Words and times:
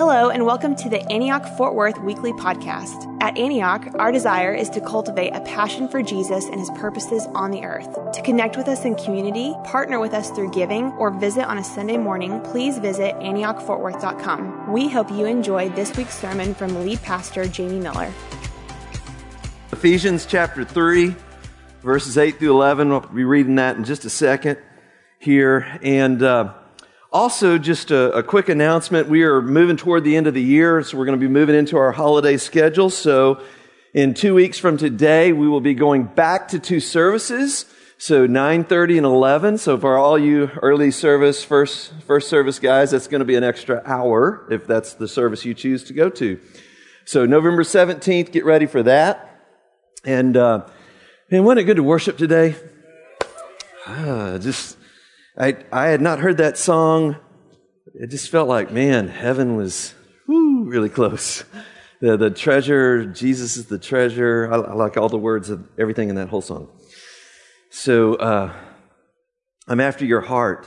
Hello, 0.00 0.30
and 0.30 0.46
welcome 0.46 0.74
to 0.76 0.88
the 0.88 1.02
Antioch 1.12 1.44
Fort 1.58 1.74
Worth 1.74 2.00
Weekly 2.00 2.32
Podcast. 2.32 3.14
At 3.20 3.36
Antioch, 3.36 3.86
our 3.96 4.10
desire 4.10 4.54
is 4.54 4.70
to 4.70 4.80
cultivate 4.80 5.34
a 5.34 5.42
passion 5.42 5.88
for 5.88 6.02
Jesus 6.02 6.46
and 6.46 6.58
his 6.58 6.70
purposes 6.70 7.26
on 7.34 7.50
the 7.50 7.64
earth. 7.64 7.98
To 8.14 8.22
connect 8.22 8.56
with 8.56 8.66
us 8.66 8.86
in 8.86 8.94
community, 8.94 9.54
partner 9.64 10.00
with 10.00 10.14
us 10.14 10.30
through 10.30 10.52
giving, 10.52 10.86
or 10.92 11.10
visit 11.10 11.44
on 11.44 11.58
a 11.58 11.62
Sunday 11.62 11.98
morning, 11.98 12.40
please 12.40 12.78
visit 12.78 13.14
AntiochFortWorth.com. 13.16 14.72
We 14.72 14.88
hope 14.88 15.10
you 15.10 15.26
enjoy 15.26 15.68
this 15.68 15.94
week's 15.94 16.18
sermon 16.18 16.54
from 16.54 16.82
lead 16.82 17.02
pastor 17.02 17.46
Jamie 17.46 17.80
Miller. 17.80 18.10
Ephesians 19.70 20.24
chapter 20.24 20.64
3, 20.64 21.14
verses 21.82 22.16
8 22.16 22.38
through 22.38 22.52
11. 22.52 22.88
We'll 22.88 23.00
be 23.00 23.24
reading 23.24 23.56
that 23.56 23.76
in 23.76 23.84
just 23.84 24.06
a 24.06 24.10
second 24.10 24.56
here. 25.18 25.78
And, 25.82 26.22
uh, 26.22 26.54
also, 27.12 27.58
just 27.58 27.90
a, 27.90 28.12
a, 28.12 28.22
quick 28.22 28.48
announcement. 28.48 29.08
We 29.08 29.24
are 29.24 29.42
moving 29.42 29.76
toward 29.76 30.04
the 30.04 30.16
end 30.16 30.28
of 30.28 30.34
the 30.34 30.42
year, 30.42 30.80
so 30.84 30.96
we're 30.96 31.06
going 31.06 31.18
to 31.18 31.26
be 31.26 31.32
moving 31.32 31.56
into 31.56 31.76
our 31.76 31.90
holiday 31.90 32.36
schedule. 32.36 32.88
So 32.88 33.42
in 33.92 34.14
two 34.14 34.32
weeks 34.32 34.58
from 34.58 34.76
today, 34.76 35.32
we 35.32 35.48
will 35.48 35.60
be 35.60 35.74
going 35.74 36.04
back 36.04 36.46
to 36.48 36.60
two 36.60 36.78
services. 36.78 37.66
So 37.98 38.28
9.30 38.28 38.98
and 38.98 39.06
11. 39.06 39.58
So 39.58 39.76
for 39.76 39.98
all 39.98 40.16
you 40.18 40.52
early 40.62 40.92
service, 40.92 41.42
first, 41.42 41.92
first 42.06 42.28
service 42.28 42.60
guys, 42.60 42.92
that's 42.92 43.08
going 43.08 43.18
to 43.18 43.24
be 43.24 43.34
an 43.34 43.42
extra 43.42 43.82
hour 43.84 44.46
if 44.48 44.68
that's 44.68 44.94
the 44.94 45.08
service 45.08 45.44
you 45.44 45.52
choose 45.52 45.82
to 45.84 45.92
go 45.92 46.10
to. 46.10 46.40
So 47.06 47.26
November 47.26 47.64
17th, 47.64 48.30
get 48.30 48.44
ready 48.44 48.66
for 48.66 48.84
that. 48.84 49.26
And, 50.04 50.36
uh, 50.36 50.68
man, 51.28 51.42
wasn't 51.42 51.62
it 51.62 51.64
good 51.64 51.76
to 51.76 51.82
worship 51.82 52.16
today? 52.16 52.54
Ah, 53.84 54.38
just, 54.38 54.78
I, 55.40 55.56
I 55.72 55.86
had 55.86 56.02
not 56.02 56.18
heard 56.18 56.36
that 56.36 56.58
song. 56.58 57.16
It 57.94 58.08
just 58.10 58.28
felt 58.28 58.46
like, 58.46 58.70
man, 58.72 59.08
heaven 59.08 59.56
was 59.56 59.94
whoo, 60.28 60.64
really 60.64 60.90
close. 60.90 61.44
The, 62.02 62.18
the 62.18 62.28
treasure, 62.28 63.06
Jesus 63.06 63.56
is 63.56 63.64
the 63.64 63.78
treasure. 63.78 64.50
I, 64.52 64.56
I 64.56 64.74
like 64.74 64.98
all 64.98 65.08
the 65.08 65.16
words 65.16 65.48
of 65.48 65.66
everything 65.78 66.10
in 66.10 66.16
that 66.16 66.28
whole 66.28 66.42
song. 66.42 66.68
So, 67.70 68.16
uh, 68.16 68.52
I'm 69.66 69.80
after 69.80 70.04
your 70.04 70.20
heart. 70.20 70.66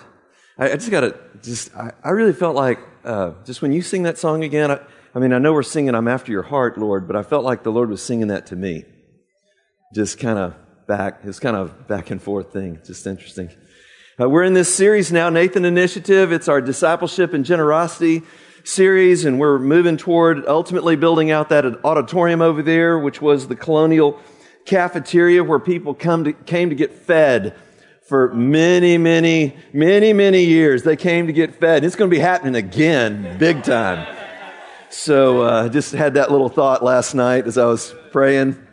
I, 0.58 0.72
I 0.72 0.74
just 0.74 0.90
gotta, 0.90 1.20
just, 1.44 1.76
I, 1.76 1.92
I 2.04 2.10
really 2.10 2.34
felt 2.34 2.56
like, 2.56 2.80
uh, 3.06 3.34
just 3.46 3.62
when 3.62 3.74
you 3.74 3.84
sing 3.84 4.04
that 4.04 4.18
song 4.18 4.44
again, 4.44 4.72
I, 4.72 4.80
I 5.14 5.20
mean, 5.20 5.34
I 5.34 5.38
know 5.38 5.54
we're 5.54 5.62
singing 5.62 5.94
I'm 5.94 6.08
after 6.08 6.32
your 6.32 6.42
heart, 6.42 6.80
Lord, 6.80 7.06
but 7.06 7.16
I 7.16 7.22
felt 7.22 7.44
like 7.44 7.62
the 7.62 7.72
Lord 7.72 7.90
was 7.90 8.02
singing 8.02 8.30
that 8.30 8.48
to 8.48 8.56
me. 8.56 8.86
Just 9.94 10.18
kind 10.18 10.40
of 10.40 10.56
back, 10.88 11.20
it's 11.26 11.40
kind 11.40 11.56
of 11.56 11.88
back 11.88 12.10
and 12.10 12.20
forth 12.20 12.52
thing. 12.52 12.80
Just 12.84 13.06
interesting. 13.06 13.52
Uh, 14.20 14.30
we're 14.30 14.44
in 14.44 14.54
this 14.54 14.72
series 14.72 15.12
now, 15.12 15.28
Nathan 15.28 15.66
Initiative. 15.66 16.32
It's 16.32 16.48
our 16.48 16.62
discipleship 16.62 17.34
and 17.34 17.44
generosity 17.44 18.22
series, 18.64 19.26
and 19.26 19.40
we're 19.40 19.58
moving 19.58 19.98
toward 19.98 20.46
ultimately 20.46 20.96
building 20.96 21.32
out 21.32 21.50
that 21.50 21.66
auditorium 21.84 22.40
over 22.40 22.62
there, 22.62 23.00
which 23.00 23.24
was 23.24 23.48
the 23.48 23.56
colonial 23.56 24.20
cafeteria 24.66 25.44
where 25.44 25.58
people 25.58 25.96
come 25.96 26.26
to, 26.26 26.34
came 26.34 26.70
to 26.70 26.76
get 26.76 26.94
fed 26.94 27.56
for 28.04 28.32
many, 28.36 29.00
many, 29.00 29.58
many, 29.74 30.14
many 30.14 30.44
years. 30.44 30.84
They 30.84 30.96
came 30.96 31.26
to 31.26 31.34
get 31.34 31.56
fed. 31.56 31.84
It's 31.84 31.96
going 31.96 32.12
to 32.12 32.16
be 32.16 32.22
happening 32.22 32.54
again, 32.54 33.40
big 33.40 33.64
time. 33.64 34.16
So, 34.92 35.42
uh, 35.42 35.70
just 35.70 35.92
had 35.92 36.14
that 36.14 36.32
little 36.32 36.50
thought 36.50 36.84
last 36.84 37.16
night 37.16 37.48
as 37.48 37.58
I 37.58 37.66
was 37.66 37.96
praying 38.12 38.64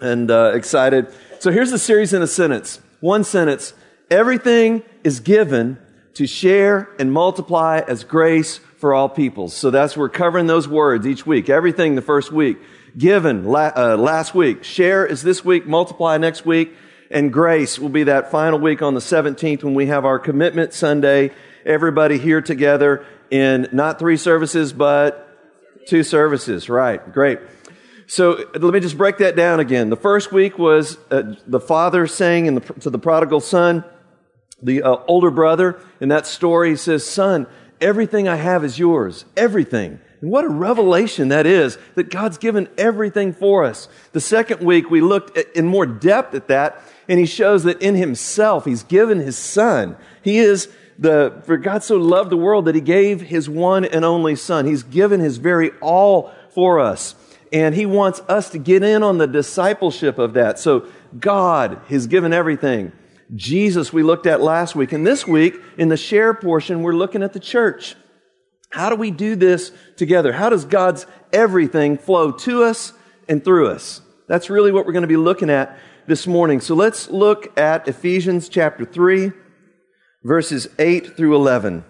and 0.00 0.28
uh, 0.28 0.50
excited. 0.56 1.06
So, 1.38 1.52
here's 1.52 1.70
the 1.70 1.78
series 1.78 2.12
in 2.12 2.20
a 2.20 2.26
sentence. 2.26 2.80
One 2.98 3.22
sentence 3.22 3.74
Everything 4.12 4.82
is 5.04 5.20
given 5.20 5.78
to 6.12 6.26
share 6.26 6.90
and 6.98 7.10
multiply 7.10 7.80
as 7.88 8.04
grace 8.04 8.58
for 8.76 8.92
all 8.92 9.08
peoples. 9.08 9.54
So 9.54 9.70
that's, 9.70 9.96
we're 9.96 10.10
covering 10.10 10.46
those 10.46 10.68
words 10.68 11.06
each 11.06 11.24
week. 11.24 11.48
Everything 11.48 11.94
the 11.94 12.02
first 12.02 12.30
week. 12.30 12.58
Given 12.98 13.46
la- 13.46 13.72
uh, 13.74 13.96
last 13.96 14.34
week. 14.34 14.64
Share 14.64 15.06
is 15.06 15.22
this 15.22 15.42
week. 15.42 15.66
Multiply 15.66 16.18
next 16.18 16.44
week. 16.44 16.74
And 17.10 17.32
grace 17.32 17.78
will 17.78 17.88
be 17.88 18.02
that 18.02 18.30
final 18.30 18.58
week 18.58 18.82
on 18.82 18.92
the 18.92 19.00
17th 19.00 19.64
when 19.64 19.72
we 19.72 19.86
have 19.86 20.04
our 20.04 20.18
commitment 20.18 20.74
Sunday. 20.74 21.30
Everybody 21.64 22.18
here 22.18 22.42
together 22.42 23.06
in 23.30 23.66
not 23.72 23.98
three 23.98 24.18
services, 24.18 24.74
but 24.74 25.26
two 25.86 26.02
services. 26.02 26.68
Right. 26.68 27.14
Great. 27.14 27.38
So 28.08 28.44
let 28.52 28.74
me 28.74 28.80
just 28.80 28.98
break 28.98 29.16
that 29.18 29.36
down 29.36 29.58
again. 29.58 29.88
The 29.88 29.96
first 29.96 30.32
week 30.32 30.58
was 30.58 30.98
uh, 31.10 31.34
the 31.46 31.60
father 31.60 32.06
saying 32.06 32.54
the, 32.54 32.60
to 32.80 32.90
the 32.90 32.98
prodigal 32.98 33.40
son, 33.40 33.84
the 34.62 34.82
uh, 34.82 34.96
older 35.06 35.30
brother 35.30 35.80
in 36.00 36.08
that 36.10 36.26
story, 36.26 36.70
he 36.70 36.76
says, 36.76 37.08
Son, 37.08 37.46
everything 37.80 38.28
I 38.28 38.36
have 38.36 38.64
is 38.64 38.78
yours. 38.78 39.24
Everything. 39.36 40.00
And 40.20 40.30
what 40.30 40.44
a 40.44 40.48
revelation 40.48 41.28
that 41.28 41.46
is 41.46 41.78
that 41.96 42.10
God's 42.10 42.38
given 42.38 42.68
everything 42.78 43.32
for 43.32 43.64
us. 43.64 43.88
The 44.12 44.20
second 44.20 44.64
week, 44.64 44.88
we 44.88 45.00
looked 45.00 45.36
at, 45.36 45.54
in 45.56 45.66
more 45.66 45.84
depth 45.84 46.34
at 46.34 46.48
that, 46.48 46.80
and 47.08 47.18
he 47.18 47.26
shows 47.26 47.64
that 47.64 47.82
in 47.82 47.96
himself, 47.96 48.64
he's 48.64 48.84
given 48.84 49.18
his 49.18 49.36
son. 49.36 49.96
He 50.22 50.38
is 50.38 50.68
the, 50.98 51.42
for 51.44 51.56
God 51.56 51.82
so 51.82 51.96
loved 51.96 52.30
the 52.30 52.36
world 52.36 52.66
that 52.66 52.76
he 52.76 52.80
gave 52.80 53.20
his 53.20 53.48
one 53.48 53.84
and 53.84 54.04
only 54.04 54.36
son. 54.36 54.66
He's 54.66 54.84
given 54.84 55.18
his 55.18 55.38
very 55.38 55.72
all 55.80 56.32
for 56.50 56.78
us. 56.78 57.16
And 57.52 57.74
he 57.74 57.84
wants 57.84 58.20
us 58.28 58.48
to 58.50 58.58
get 58.58 58.82
in 58.82 59.02
on 59.02 59.18
the 59.18 59.26
discipleship 59.26 60.18
of 60.18 60.34
that. 60.34 60.58
So 60.58 60.86
God 61.18 61.80
has 61.88 62.06
given 62.06 62.32
everything. 62.32 62.92
Jesus 63.34 63.92
we 63.92 64.02
looked 64.02 64.26
at 64.26 64.40
last 64.40 64.74
week. 64.74 64.92
And 64.92 65.06
this 65.06 65.26
week, 65.26 65.56
in 65.78 65.88
the 65.88 65.96
share 65.96 66.34
portion, 66.34 66.82
we're 66.82 66.94
looking 66.94 67.22
at 67.22 67.32
the 67.32 67.40
church. 67.40 67.94
How 68.70 68.90
do 68.90 68.96
we 68.96 69.10
do 69.10 69.36
this 69.36 69.72
together? 69.96 70.32
How 70.32 70.48
does 70.48 70.64
God's 70.64 71.06
everything 71.32 71.98
flow 71.98 72.32
to 72.32 72.64
us 72.64 72.92
and 73.28 73.44
through 73.44 73.68
us? 73.68 74.00
That's 74.28 74.50
really 74.50 74.72
what 74.72 74.86
we're 74.86 74.92
going 74.92 75.02
to 75.02 75.08
be 75.08 75.16
looking 75.16 75.50
at 75.50 75.78
this 76.06 76.26
morning. 76.26 76.60
So 76.60 76.74
let's 76.74 77.10
look 77.10 77.58
at 77.58 77.86
Ephesians 77.86 78.48
chapter 78.48 78.84
3, 78.84 79.32
verses 80.22 80.68
8 80.78 81.16
through 81.16 81.34
11. 81.36 81.84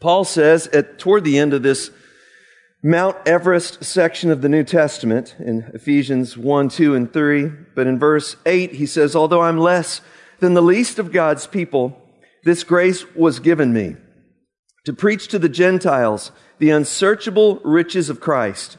Paul 0.00 0.24
says 0.24 0.66
at 0.68 0.98
toward 0.98 1.24
the 1.24 1.38
end 1.38 1.54
of 1.54 1.62
this 1.62 1.90
Mount 2.82 3.16
Everest 3.26 3.82
section 3.82 4.30
of 4.30 4.40
the 4.40 4.48
New 4.48 4.62
Testament 4.62 5.34
in 5.40 5.68
Ephesians 5.74 6.36
1, 6.36 6.68
2, 6.68 6.94
and 6.94 7.12
3, 7.12 7.50
but 7.74 7.88
in 7.88 7.98
verse 7.98 8.36
8 8.46 8.74
he 8.74 8.86
says, 8.86 9.16
Although 9.16 9.42
I'm 9.42 9.58
less 9.58 10.00
than 10.40 10.54
the 10.54 10.62
least 10.62 10.98
of 10.98 11.12
God's 11.12 11.46
people, 11.46 12.00
this 12.44 12.64
grace 12.64 13.04
was 13.14 13.40
given 13.40 13.72
me 13.72 13.96
to 14.84 14.92
preach 14.92 15.28
to 15.28 15.38
the 15.38 15.48
Gentiles 15.48 16.32
the 16.58 16.70
unsearchable 16.70 17.60
riches 17.64 18.08
of 18.08 18.20
Christ 18.20 18.78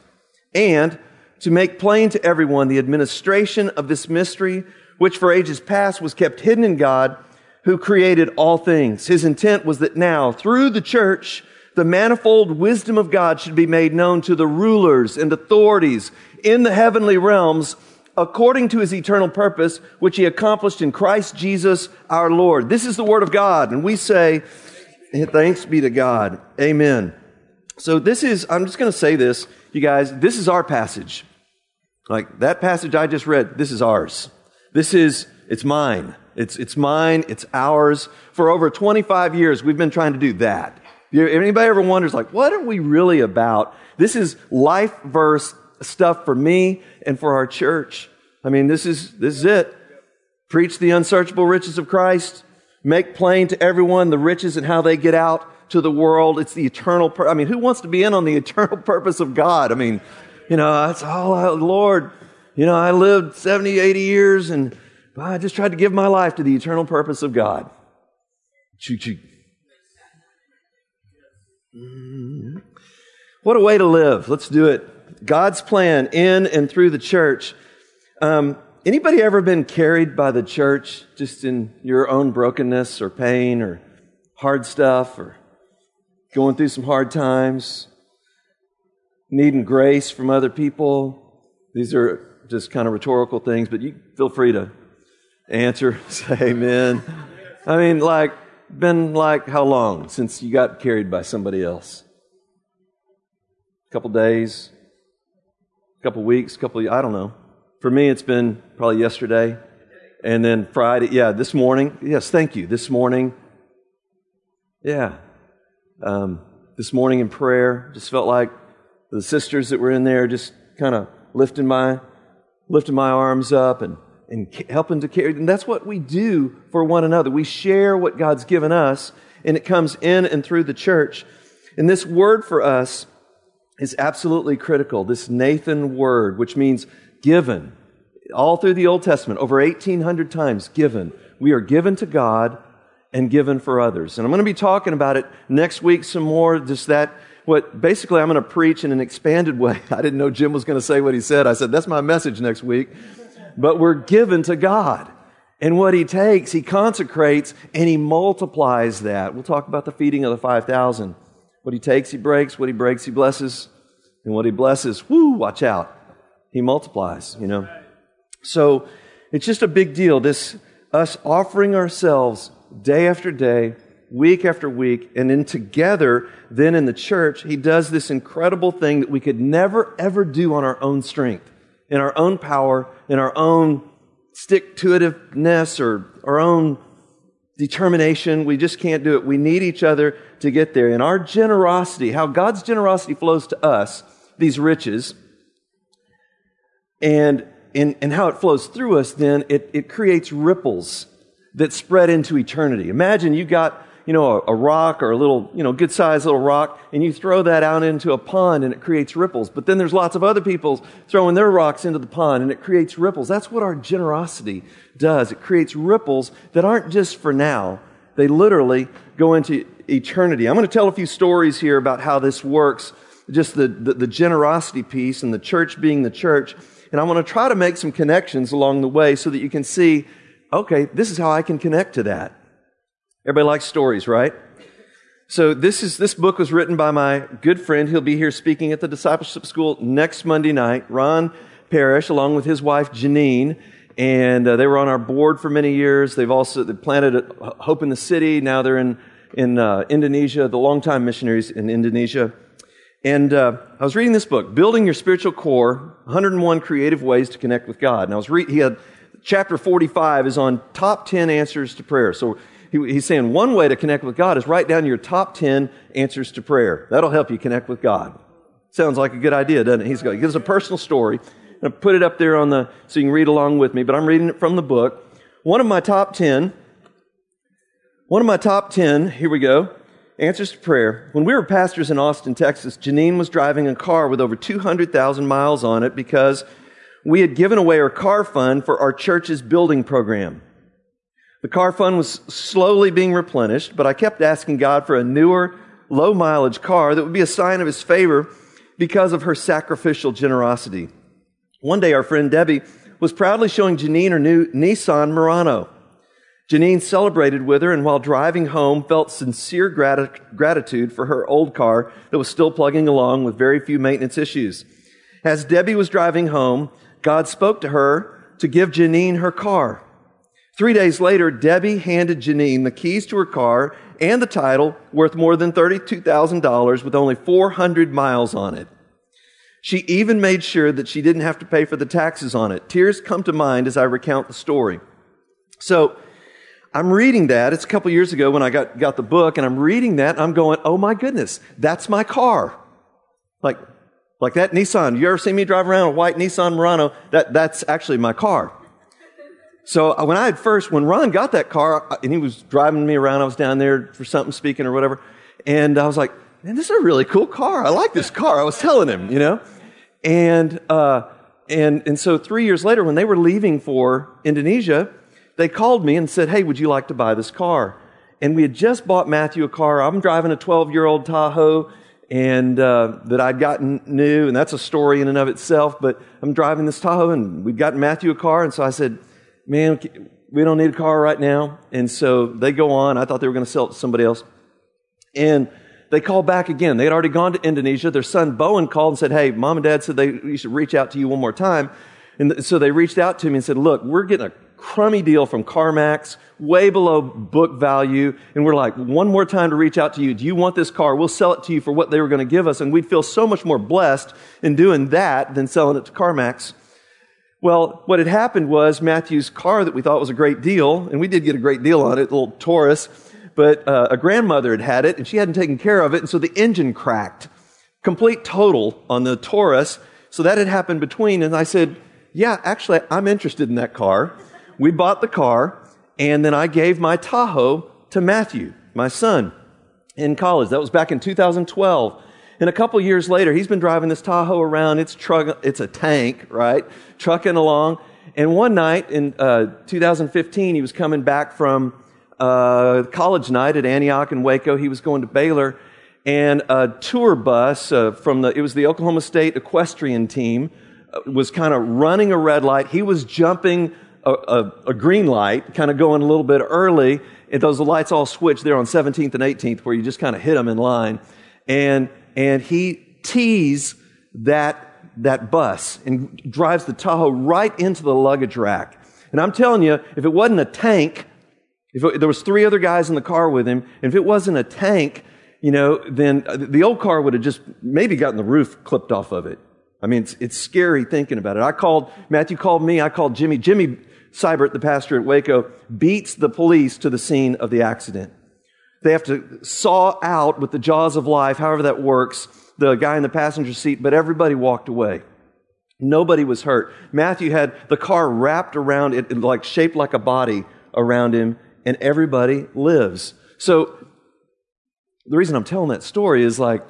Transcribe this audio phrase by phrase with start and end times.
[0.54, 0.98] and
[1.40, 4.64] to make plain to everyone the administration of this mystery,
[4.98, 7.16] which for ages past was kept hidden in God,
[7.64, 9.06] who created all things.
[9.06, 11.44] His intent was that now, through the church,
[11.76, 16.10] the manifold wisdom of God should be made known to the rulers and authorities
[16.42, 17.76] in the heavenly realms
[18.20, 22.68] according to his eternal purpose, which he accomplished in Christ Jesus our Lord.
[22.68, 24.42] This is the word of God, and we say,
[25.12, 26.40] thanks be to God.
[26.60, 27.14] Amen.
[27.78, 31.24] So this is, I'm just going to say this, you guys, this is our passage.
[32.08, 34.30] Like that passage I just read, this is ours.
[34.72, 36.14] This is, it's mine.
[36.36, 37.24] It's, it's mine.
[37.28, 38.08] It's ours.
[38.32, 40.78] For over 25 years, we've been trying to do that.
[41.12, 43.74] If Anybody ever wonders, like, what are we really about?
[43.96, 48.09] This is life verse stuff for me and for our church.
[48.44, 49.76] I mean, this is, this is it.
[50.48, 52.44] Preach the unsearchable riches of Christ.
[52.82, 56.38] Make plain to everyone the riches and how they get out to the world.
[56.38, 59.20] It's the eternal, pur- I mean, who wants to be in on the eternal purpose
[59.20, 59.72] of God?
[59.72, 60.00] I mean,
[60.48, 62.10] you know, that's all, oh, Lord,
[62.54, 64.76] you know, I lived 70, 80 years and
[65.16, 67.70] I just tried to give my life to the eternal purpose of God.
[68.78, 69.18] Choo choo.
[71.74, 72.58] Mm-hmm.
[73.42, 74.28] What a way to live.
[74.28, 75.24] Let's do it.
[75.24, 77.54] God's plan in and through the church.
[78.20, 83.62] Um, anybody ever been carried by the church just in your own brokenness or pain
[83.62, 83.80] or
[84.34, 85.36] hard stuff or
[86.34, 87.88] going through some hard times?
[89.30, 91.42] needing grace from other people?
[91.74, 94.70] These are just kind of rhetorical things, but you feel free to
[95.48, 97.02] answer, say amen.
[97.66, 98.32] I mean, like,
[98.70, 102.04] been like how long since you got carried by somebody else?
[103.88, 104.70] A couple days,
[105.98, 107.32] a couple weeks, a couple, I don't know.
[107.80, 109.56] For me, it's been probably yesterday.
[110.22, 111.96] And then Friday, yeah, this morning.
[112.02, 112.66] Yes, thank you.
[112.66, 113.32] This morning.
[114.84, 115.16] Yeah.
[116.02, 116.40] Um,
[116.76, 118.50] this morning in prayer, just felt like
[119.10, 122.00] the sisters that were in there just kind of lifting my,
[122.68, 123.96] lifting my arms up and,
[124.28, 125.32] and helping to carry.
[125.32, 127.30] And that's what we do for one another.
[127.30, 129.12] We share what God's given us,
[129.42, 131.24] and it comes in and through the church.
[131.78, 133.06] And this word for us
[133.78, 135.04] is absolutely critical.
[135.04, 136.86] This Nathan word, which means
[137.22, 137.76] given.
[138.34, 141.12] All through the Old Testament, over 1,800 times given.
[141.38, 142.58] We are given to God
[143.12, 144.18] and given for others.
[144.18, 147.12] And I'm going to be talking about it next week some more, just that,
[147.44, 149.80] what basically I'm going to preach in an expanded way.
[149.90, 151.46] I didn't know Jim was going to say what he said.
[151.46, 152.90] I said, that's my message next week.
[153.56, 155.10] But we're given to God.
[155.60, 159.34] And what he takes, he consecrates and he multiplies that.
[159.34, 161.14] We'll talk about the feeding of the 5,000.
[161.62, 162.58] What he takes, he breaks.
[162.58, 163.68] What he breaks, he blesses.
[164.24, 165.96] And what he blesses, whoo, watch out.
[166.52, 167.68] He multiplies, you know.
[168.42, 168.88] So
[169.32, 170.20] it's just a big deal.
[170.20, 170.56] This,
[170.92, 172.50] us offering ourselves
[172.82, 173.76] day after day,
[174.10, 179.00] week after week, and then together, then in the church, he does this incredible thing
[179.00, 181.50] that we could never ever do on our own strength,
[181.88, 183.88] in our own power, in our own
[184.32, 186.78] stick to itiveness or our own
[187.56, 188.44] determination.
[188.44, 189.24] We just can't do it.
[189.24, 190.88] We need each other to get there.
[190.88, 194.02] And our generosity, how God's generosity flows to us,
[194.38, 195.14] these riches,
[197.00, 201.06] and, and how it flows through us, then it, it creates ripples
[201.54, 202.88] that spread into eternity.
[202.88, 206.24] Imagine you got, you know, a, a rock or a little, you know, good sized
[206.24, 209.50] little rock, and you throw that out into a pond and it creates ripples.
[209.50, 212.62] But then there's lots of other people throwing their rocks into the pond and it
[212.62, 213.28] creates ripples.
[213.28, 214.62] That's what our generosity
[214.96, 215.32] does.
[215.32, 217.80] It creates ripples that aren't just for now.
[218.16, 220.46] They literally go into eternity.
[220.46, 222.92] I'm going to tell a few stories here about how this works,
[223.30, 226.54] just the, the, the generosity piece and the church being the church.
[226.92, 229.50] And I want to try to make some connections along the way so that you
[229.50, 230.06] can see
[230.52, 232.32] okay, this is how I can connect to that.
[233.24, 234.32] Everybody likes stories, right?
[235.28, 237.88] So this is this book was written by my good friend.
[237.88, 240.90] He'll be here speaking at the discipleship school next Monday night.
[240.90, 241.32] Ron
[241.70, 243.56] Parrish, along with his wife Janine,
[243.96, 246.16] and uh, they were on our board for many years.
[246.16, 248.40] They've also they planted Hope in the City.
[248.40, 248.98] Now they're in
[249.34, 252.32] in uh, Indonesia, the longtime missionaries in Indonesia.
[253.02, 257.38] And uh, I was reading this book, Building Your Spiritual Core: 101 Creative Ways to
[257.38, 258.04] Connect with God.
[258.04, 258.76] And I was re- he had
[259.22, 262.12] chapter 45 is on top 10 answers to prayer.
[262.12, 262.36] So
[262.70, 265.70] he, he's saying one way to connect with God is write down your top 10
[265.94, 266.86] answers to prayer.
[266.90, 268.18] That'll help you connect with God.
[268.70, 269.86] Sounds like a good idea, doesn't it?
[269.86, 271.18] He's got, he gives a personal story.
[271.62, 273.94] i put it up there on the, so you can read along with me, but
[273.94, 275.04] I'm reading it from the book.
[275.42, 276.52] One of my top 10,
[278.06, 279.74] one of my top 10, here we go,
[280.20, 281.08] answers to prayer.
[281.12, 285.26] When we were pastors in Austin, Texas, Janine was driving a car with over 200,000
[285.26, 286.44] miles on it because
[287.04, 290.42] we had given away our car fund for our church's building program.
[291.42, 295.58] The car fund was slowly being replenished, but I kept asking God for a newer,
[295.88, 298.28] low mileage car that would be a sign of His favor
[298.76, 300.90] because of her sacrificial generosity.
[301.60, 302.60] One day, our friend Debbie
[303.00, 305.70] was proudly showing Janine her new Nissan Murano.
[306.50, 311.54] Janine celebrated with her and while driving home felt sincere grat- gratitude for her old
[311.54, 314.64] car that was still plugging along with very few maintenance issues.
[315.22, 316.70] As Debbie was driving home,
[317.02, 319.84] God spoke to her to give Janine her car.
[320.58, 325.14] Three days later, Debbie handed Janine the keys to her car and the title worth
[325.14, 328.66] more than $32,000 with only 400 miles on it.
[329.62, 332.68] She even made sure that she didn't have to pay for the taxes on it.
[332.68, 334.80] Tears come to mind as I recount the story.
[335.60, 335.96] So,
[336.72, 337.52] I'm reading that.
[337.52, 340.20] It's a couple years ago when I got, got the book, and I'm reading that,
[340.20, 342.56] I'm going, oh my goodness, that's my car.
[343.42, 343.58] Like,
[344.20, 344.98] like that Nissan.
[344.98, 346.92] You ever see me drive around a white Nissan Murano?
[347.10, 348.52] That, that's actually my car.
[349.64, 352.86] So uh, when I had first, when Ron got that car, and he was driving
[352.86, 355.00] me around, I was down there for something speaking or whatever,
[355.46, 356.12] and I was like,
[356.44, 357.64] man, this is a really cool car.
[357.64, 358.40] I like this car.
[358.40, 359.40] I was telling him, you know?
[360.04, 361.08] And, uh,
[361.48, 364.92] and, and so three years later, when they were leaving for Indonesia,
[365.40, 367.80] they called me and said, hey, would you like to buy this car?
[368.20, 369.82] And we had just bought Matthew a car.
[369.82, 371.70] I'm driving a 12 year old Tahoe
[372.10, 375.76] and uh, that I'd gotten new, and that's a story in and of itself.
[375.80, 378.98] But I'm driving this Tahoe, and we'd gotten Matthew a car, and so I said,
[379.46, 379.78] "Man,
[380.30, 382.98] we don't need a car right now." And so they go on.
[382.98, 384.24] I thought they were going to sell it to somebody else,
[385.14, 385.48] and
[385.90, 386.76] they called back again.
[386.76, 387.90] They had already gone to Indonesia.
[387.92, 390.74] Their son Bowen called and said, Hey, mom and dad said they you should reach
[390.74, 391.70] out to you one more time.
[392.18, 395.26] And so they reached out to me and said, Look, we're getting a crummy deal
[395.26, 398.16] from CarMax, way below book value.
[398.34, 400.14] And we're like, one more time to reach out to you.
[400.14, 400.94] Do you want this car?
[400.94, 402.60] We'll sell it to you for what they were going to give us.
[402.60, 406.52] And we'd feel so much more blessed in doing that than selling it to CarMax.
[407.42, 411.00] Well, what had happened was Matthew's car that we thought was a great deal, and
[411.00, 412.88] we did get a great deal on it, a little Taurus,
[413.34, 416.08] but uh, a grandmother had had it and she hadn't taken care of it, and
[416.08, 417.28] so the engine cracked.
[417.82, 419.78] Complete total on the Taurus.
[420.10, 421.76] So that had happened between, and I said,
[422.12, 424.14] Yeah, actually, I'm interested in that car.
[424.60, 425.58] We bought the car,
[425.98, 429.32] and then I gave my Tahoe to Matthew, my son,
[429.96, 430.50] in college.
[430.50, 432.02] That was back in 2012.
[432.40, 434.78] And a couple years later, he's been driving this Tahoe around.
[434.78, 436.66] It's truck, it's a tank, right?
[436.98, 437.78] Trucking along.
[438.14, 441.72] And one night in uh, 2015, he was coming back from
[442.18, 444.58] uh, college night at Antioch and Waco.
[444.58, 445.58] He was going to Baylor,
[446.04, 450.50] and a tour bus uh, from the it was the Oklahoma State equestrian team
[450.92, 452.66] uh, was kind of running a red light.
[452.66, 457.00] He was jumping a, a, a green light, kind of going a little bit early.
[457.30, 460.22] And those lights all switch there on 17th and 18th, where you just kind of
[460.22, 460.98] hit them in line,
[461.46, 463.76] and and he tees
[464.14, 464.66] that
[464.96, 468.76] that bus and drives the Tahoe right into the luggage rack.
[469.12, 471.06] And I'm telling you, if it wasn't a tank,
[471.72, 474.36] if it, there was three other guys in the car with him, if it wasn't
[474.36, 475.04] a tank,
[475.40, 478.92] you know, then uh, the old car would have just maybe gotten the roof clipped
[478.92, 479.38] off of it.
[479.82, 481.42] I mean, it's, it's scary thinking about it.
[481.42, 483.38] I called, Matthew called me, I called Jimmy.
[483.38, 483.78] Jimmy
[484.12, 488.12] Seibert, the pastor at Waco, beats the police to the scene of the accident.
[488.82, 492.96] They have to saw out with the jaws of life, however that works, the guy
[492.96, 495.02] in the passenger seat, but everybody walked away.
[495.78, 496.72] Nobody was hurt.
[496.92, 501.76] Matthew had the car wrapped around it, like shaped like a body around him, and
[501.80, 503.14] everybody lives.
[503.38, 503.86] So
[505.06, 506.64] the reason I'm telling that story is like,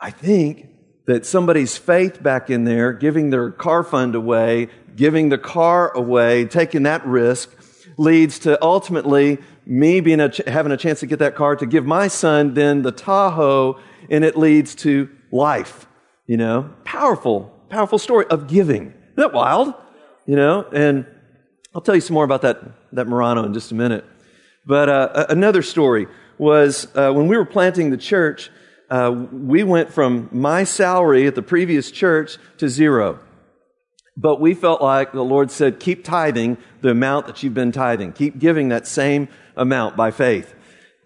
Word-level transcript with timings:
I 0.00 0.10
think 0.10 0.68
that 1.06 1.24
somebody's 1.24 1.76
faith 1.76 2.22
back 2.22 2.50
in 2.50 2.64
there, 2.64 2.92
giving 2.92 3.30
their 3.30 3.50
car 3.50 3.82
fund 3.82 4.14
away, 4.14 4.68
giving 4.96 5.28
the 5.28 5.38
car 5.38 5.92
away, 5.96 6.44
taking 6.44 6.82
that 6.82 7.06
risk, 7.06 7.50
leads 7.96 8.40
to 8.40 8.62
ultimately 8.62 9.38
me 9.64 10.00
being 10.00 10.20
a, 10.20 10.30
having 10.46 10.72
a 10.72 10.76
chance 10.76 11.00
to 11.00 11.06
get 11.06 11.18
that 11.20 11.34
car 11.34 11.56
to 11.56 11.66
give 11.66 11.86
my 11.86 12.08
son 12.08 12.54
then 12.54 12.82
the 12.82 12.92
Tahoe, 12.92 13.78
and 14.10 14.24
it 14.24 14.36
leads 14.36 14.74
to 14.76 15.08
life. 15.30 15.86
You 16.26 16.36
know, 16.36 16.70
powerful, 16.84 17.54
powerful 17.68 17.98
story 17.98 18.26
of 18.26 18.48
giving. 18.48 18.86
Isn't 18.88 19.16
that 19.16 19.32
wild? 19.32 19.74
You 20.26 20.34
know, 20.34 20.66
and 20.72 21.06
I'll 21.74 21.80
tell 21.80 21.94
you 21.94 22.00
some 22.00 22.14
more 22.14 22.24
about 22.24 22.42
that 22.42 22.60
that 22.92 23.06
Murano 23.06 23.44
in 23.44 23.54
just 23.54 23.70
a 23.70 23.74
minute. 23.74 24.04
But 24.64 24.88
uh, 24.88 25.26
another 25.28 25.62
story 25.62 26.08
was 26.38 26.88
uh, 26.96 27.12
when 27.12 27.28
we 27.28 27.36
were 27.36 27.44
planting 27.44 27.90
the 27.90 27.96
church, 27.96 28.50
uh, 28.90 29.26
we 29.32 29.62
went 29.62 29.92
from 29.92 30.28
my 30.32 30.64
salary 30.64 31.26
at 31.26 31.34
the 31.34 31.42
previous 31.42 31.90
church 31.90 32.38
to 32.58 32.68
zero. 32.68 33.18
But 34.16 34.40
we 34.40 34.54
felt 34.54 34.80
like 34.80 35.12
the 35.12 35.24
Lord 35.24 35.50
said, 35.50 35.78
keep 35.78 36.04
tithing 36.04 36.56
the 36.80 36.90
amount 36.90 37.26
that 37.26 37.42
you've 37.42 37.54
been 37.54 37.72
tithing. 37.72 38.12
Keep 38.12 38.38
giving 38.38 38.70
that 38.70 38.86
same 38.86 39.28
amount 39.56 39.96
by 39.96 40.10
faith. 40.10 40.54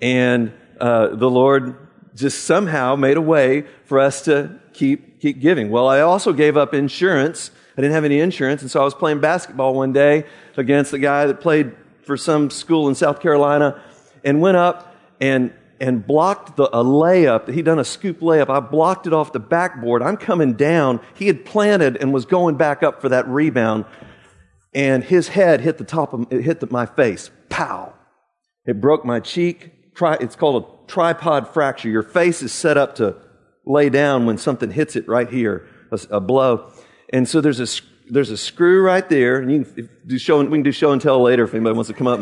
And 0.00 0.52
uh, 0.80 1.16
the 1.16 1.28
Lord 1.28 1.88
just 2.14 2.44
somehow 2.44 2.96
made 2.96 3.16
a 3.16 3.20
way 3.20 3.64
for 3.84 3.98
us 3.98 4.22
to 4.22 4.60
keep, 4.72 5.20
keep 5.20 5.40
giving. 5.40 5.70
Well, 5.70 5.88
I 5.88 6.00
also 6.00 6.32
gave 6.32 6.56
up 6.56 6.72
insurance. 6.72 7.50
I 7.76 7.80
didn't 7.80 7.94
have 7.94 8.04
any 8.04 8.20
insurance. 8.20 8.62
And 8.62 8.70
so 8.70 8.80
I 8.80 8.84
was 8.84 8.94
playing 8.94 9.20
basketball 9.20 9.74
one 9.74 9.92
day 9.92 10.24
against 10.56 10.90
the 10.90 10.98
guy 10.98 11.26
that 11.26 11.40
played 11.40 11.74
for 12.04 12.16
some 12.16 12.50
school 12.50 12.88
in 12.88 12.94
South 12.94 13.20
Carolina 13.20 13.82
and 14.24 14.40
went 14.40 14.56
up 14.56 14.94
and 15.20 15.52
and 15.80 16.06
blocked 16.06 16.56
the, 16.56 16.64
a 16.64 16.84
layup. 16.84 17.48
He'd 17.48 17.64
done 17.64 17.78
a 17.78 17.84
scoop 17.84 18.20
layup. 18.20 18.50
I 18.50 18.60
blocked 18.60 19.06
it 19.06 19.12
off 19.12 19.32
the 19.32 19.40
backboard. 19.40 20.02
I'm 20.02 20.18
coming 20.18 20.52
down. 20.52 21.00
He 21.14 21.26
had 21.26 21.44
planted 21.44 21.96
and 21.96 22.12
was 22.12 22.26
going 22.26 22.56
back 22.56 22.82
up 22.82 23.00
for 23.00 23.08
that 23.08 23.26
rebound. 23.26 23.86
And 24.74 25.02
his 25.02 25.28
head 25.28 25.62
hit 25.62 25.78
the 25.78 25.84
top 25.84 26.12
of, 26.12 26.26
it 26.30 26.42
hit 26.42 26.60
the, 26.60 26.68
my 26.70 26.86
face. 26.86 27.30
Pow. 27.48 27.94
It 28.66 28.80
broke 28.80 29.04
my 29.04 29.20
cheek. 29.20 29.94
Tri, 29.94 30.18
it's 30.20 30.36
called 30.36 30.62
a 30.62 30.92
tripod 30.92 31.48
fracture. 31.48 31.88
Your 31.88 32.02
face 32.02 32.42
is 32.42 32.52
set 32.52 32.76
up 32.76 32.96
to 32.96 33.16
lay 33.64 33.88
down 33.88 34.26
when 34.26 34.36
something 34.38 34.70
hits 34.70 34.96
it 34.96 35.08
right 35.08 35.28
here, 35.28 35.66
a, 35.90 36.00
a 36.10 36.20
blow. 36.20 36.70
And 37.12 37.26
so 37.28 37.40
there's 37.40 37.58
a, 37.58 37.82
there's 38.10 38.30
a 38.30 38.36
screw 38.36 38.82
right 38.82 39.08
there, 39.08 39.38
and 39.38 39.50
you 39.50 39.64
can 39.64 39.88
do 40.06 40.18
show, 40.18 40.42
we 40.42 40.58
can 40.58 40.62
do 40.62 40.72
show 40.72 40.92
and 40.92 41.00
tell 41.00 41.20
later 41.20 41.44
if 41.44 41.54
anybody 41.54 41.74
wants 41.74 41.88
to 41.88 41.94
come 41.94 42.06
up. 42.06 42.20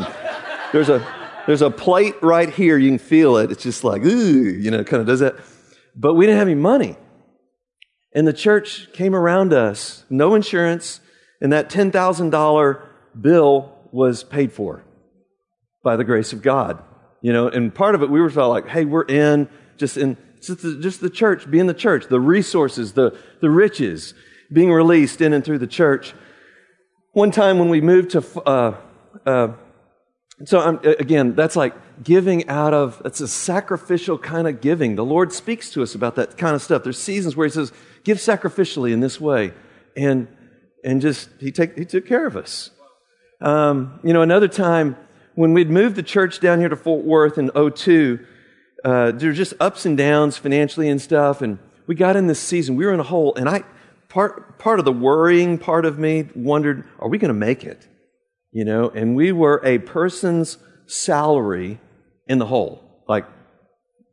There's 0.71 0.89
a 0.89 1.18
there's 1.47 1.61
a 1.61 1.69
plate 1.69 2.15
right 2.21 2.49
here. 2.49 2.77
You 2.77 2.89
can 2.89 2.99
feel 2.99 3.37
it. 3.37 3.51
It's 3.51 3.63
just 3.63 3.83
like 3.83 4.03
ooh, 4.03 4.49
you 4.49 4.71
know, 4.71 4.83
kind 4.83 5.01
of 5.01 5.07
does 5.07 5.19
that. 5.19 5.35
But 5.95 6.13
we 6.13 6.25
didn't 6.25 6.39
have 6.39 6.47
any 6.47 6.55
money, 6.55 6.95
and 8.13 8.27
the 8.27 8.33
church 8.33 8.91
came 8.93 9.15
around 9.15 9.53
us, 9.53 10.05
no 10.09 10.35
insurance, 10.35 11.01
and 11.41 11.51
that 11.51 11.69
ten 11.69 11.91
thousand 11.91 12.29
dollar 12.29 12.87
bill 13.19 13.75
was 13.91 14.23
paid 14.23 14.53
for 14.53 14.83
by 15.83 15.95
the 15.95 16.03
grace 16.03 16.33
of 16.33 16.41
God. 16.41 16.83
You 17.21 17.33
know, 17.33 17.47
and 17.47 17.73
part 17.73 17.95
of 17.95 18.03
it 18.03 18.09
we 18.09 18.21
were 18.21 18.29
felt 18.29 18.51
like, 18.51 18.67
hey, 18.67 18.85
we're 18.85 19.03
in 19.03 19.49
just 19.77 19.97
in 19.97 20.17
just 20.41 20.61
the, 20.61 20.77
just 20.79 21.01
the 21.01 21.09
church, 21.09 21.49
being 21.49 21.67
the 21.67 21.73
church, 21.73 22.07
the 22.07 22.19
resources, 22.19 22.93
the 22.93 23.17
the 23.41 23.49
riches 23.49 24.13
being 24.51 24.71
released 24.71 25.21
in 25.21 25.33
and 25.33 25.43
through 25.43 25.59
the 25.59 25.67
church. 25.67 26.13
One 27.13 27.31
time 27.31 27.59
when 27.59 27.69
we 27.69 27.81
moved 27.81 28.11
to, 28.11 28.23
uh, 28.45 28.77
uh, 29.25 29.53
so 30.45 30.79
again, 30.83 31.35
that's 31.35 31.55
like 31.55 31.73
giving 32.01 32.47
out 32.47 32.73
of, 32.73 33.01
it's 33.03 33.19
a 33.19 33.27
sacrificial 33.27 34.17
kind 34.17 34.47
of 34.47 34.61
giving. 34.61 34.95
The 34.95 35.05
Lord 35.05 35.33
speaks 35.33 35.69
to 35.71 35.83
us 35.83 35.95
about 35.95 36.15
that 36.15 36.37
kind 36.37 36.55
of 36.55 36.61
stuff. 36.61 36.83
There's 36.83 36.99
seasons 36.99 37.35
where 37.35 37.45
He 37.45 37.51
says, 37.51 37.73
give 38.03 38.17
sacrificially 38.17 38.93
in 38.93 39.01
this 39.01 39.19
way. 39.19 39.53
And, 39.97 40.27
and 40.83 41.01
just, 41.01 41.29
He, 41.39 41.51
take, 41.51 41.77
he 41.77 41.83
took 41.83 42.05
care 42.05 42.25
of 42.25 42.37
us. 42.37 42.71
Um, 43.41 43.99
you 44.03 44.13
know, 44.13 44.21
another 44.21 44.47
time 44.47 44.95
when 45.35 45.53
we'd 45.53 45.69
moved 45.69 45.95
the 45.95 46.03
church 46.03 46.39
down 46.39 46.59
here 46.59 46.69
to 46.69 46.75
Fort 46.75 47.03
Worth 47.03 47.37
in 47.37 47.49
02, 47.49 48.25
uh, 48.83 49.11
there 49.11 49.29
were 49.29 49.33
just 49.33 49.53
ups 49.59 49.85
and 49.85 49.97
downs 49.97 50.37
financially 50.37 50.87
and 50.87 51.01
stuff. 51.01 51.41
And 51.41 51.59
we 51.85 51.95
got 51.95 52.15
in 52.15 52.27
this 52.27 52.39
season, 52.39 52.75
we 52.75 52.85
were 52.85 52.93
in 52.93 52.99
a 52.99 53.03
hole. 53.03 53.35
And 53.35 53.49
I, 53.49 53.63
part, 54.07 54.57
part 54.57 54.79
of 54.79 54.85
the 54.85 54.91
worrying 54.93 55.57
part 55.57 55.85
of 55.85 55.99
me 55.99 56.29
wondered, 56.33 56.87
are 56.99 57.09
we 57.09 57.17
going 57.17 57.29
to 57.29 57.33
make 57.33 57.65
it? 57.65 57.87
You 58.51 58.65
know, 58.65 58.89
and 58.89 59.15
we 59.15 59.31
were 59.31 59.61
a 59.63 59.77
person's 59.77 60.57
salary 60.87 61.79
in 62.27 62.39
the 62.39 62.47
hole, 62.47 63.03
like, 63.07 63.25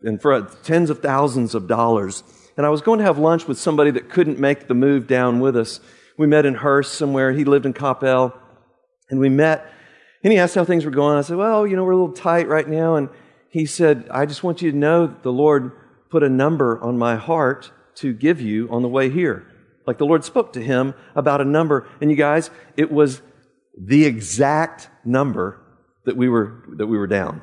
and 0.03 0.21
for 0.21 0.43
tens 0.63 0.91
of 0.91 1.01
thousands 1.01 1.55
of 1.55 1.67
dollars. 1.67 2.23
And 2.57 2.67
I 2.67 2.69
was 2.69 2.83
going 2.83 2.99
to 2.99 3.05
have 3.05 3.19
lunch 3.19 3.49
with 3.49 3.59
somebody 3.59 3.91
that 3.93 4.11
couldn't 4.11 4.39
make 4.39 4.69
the 4.69 4.75
move 4.75 5.07
down 5.07 5.41
with 5.41 5.57
us. 5.57 5.81
We 6.19 6.27
met 6.27 6.47
in 6.47 6.55
Hurst 6.55 6.95
somewhere. 6.95 7.33
He 7.33 7.45
lived 7.45 7.67
in 7.67 7.75
Coppell. 7.75 8.35
And 9.11 9.21
we 9.21 9.29
met, 9.29 9.71
and 10.23 10.33
he 10.33 10.39
asked 10.39 10.55
how 10.55 10.65
things 10.65 10.85
were 10.85 10.91
going. 10.91 11.17
I 11.17 11.23
said, 11.23 11.37
well, 11.37 11.67
you 11.67 11.77
know, 11.77 11.85
we're 11.85 11.93
a 11.93 11.97
little 11.97 12.15
tight 12.15 12.49
right 12.49 12.69
now. 12.69 12.97
And 12.97 13.09
he 13.51 13.67
said, 13.67 14.07
I 14.11 14.27
just 14.27 14.43
want 14.43 14.63
you 14.63 14.71
to 14.71 14.77
know 14.77 15.07
that 15.07 15.23
the 15.23 15.33
Lord 15.33 15.73
put 16.11 16.23
a 16.23 16.29
number 16.29 16.81
on 16.83 16.99
my 16.99 17.17
heart 17.17 17.71
to 17.97 18.13
give 18.13 18.41
you 18.41 18.69
on 18.71 18.83
the 18.83 18.89
way 18.89 19.09
here. 19.11 19.47
Like 19.87 19.99
the 19.99 20.07
Lord 20.07 20.25
spoke 20.25 20.53
to 20.55 20.63
him 20.63 20.95
about 21.15 21.41
a 21.41 21.45
number. 21.45 21.89
And 22.01 22.11
you 22.11 22.17
guys, 22.17 22.51
it 22.77 22.91
was 22.91 23.23
the 23.77 24.05
exact 24.05 24.89
number 25.05 25.61
that 26.05 26.17
we 26.17 26.29
were, 26.29 26.65
that 26.77 26.87
we 26.87 26.97
were 26.97 27.07
down. 27.07 27.43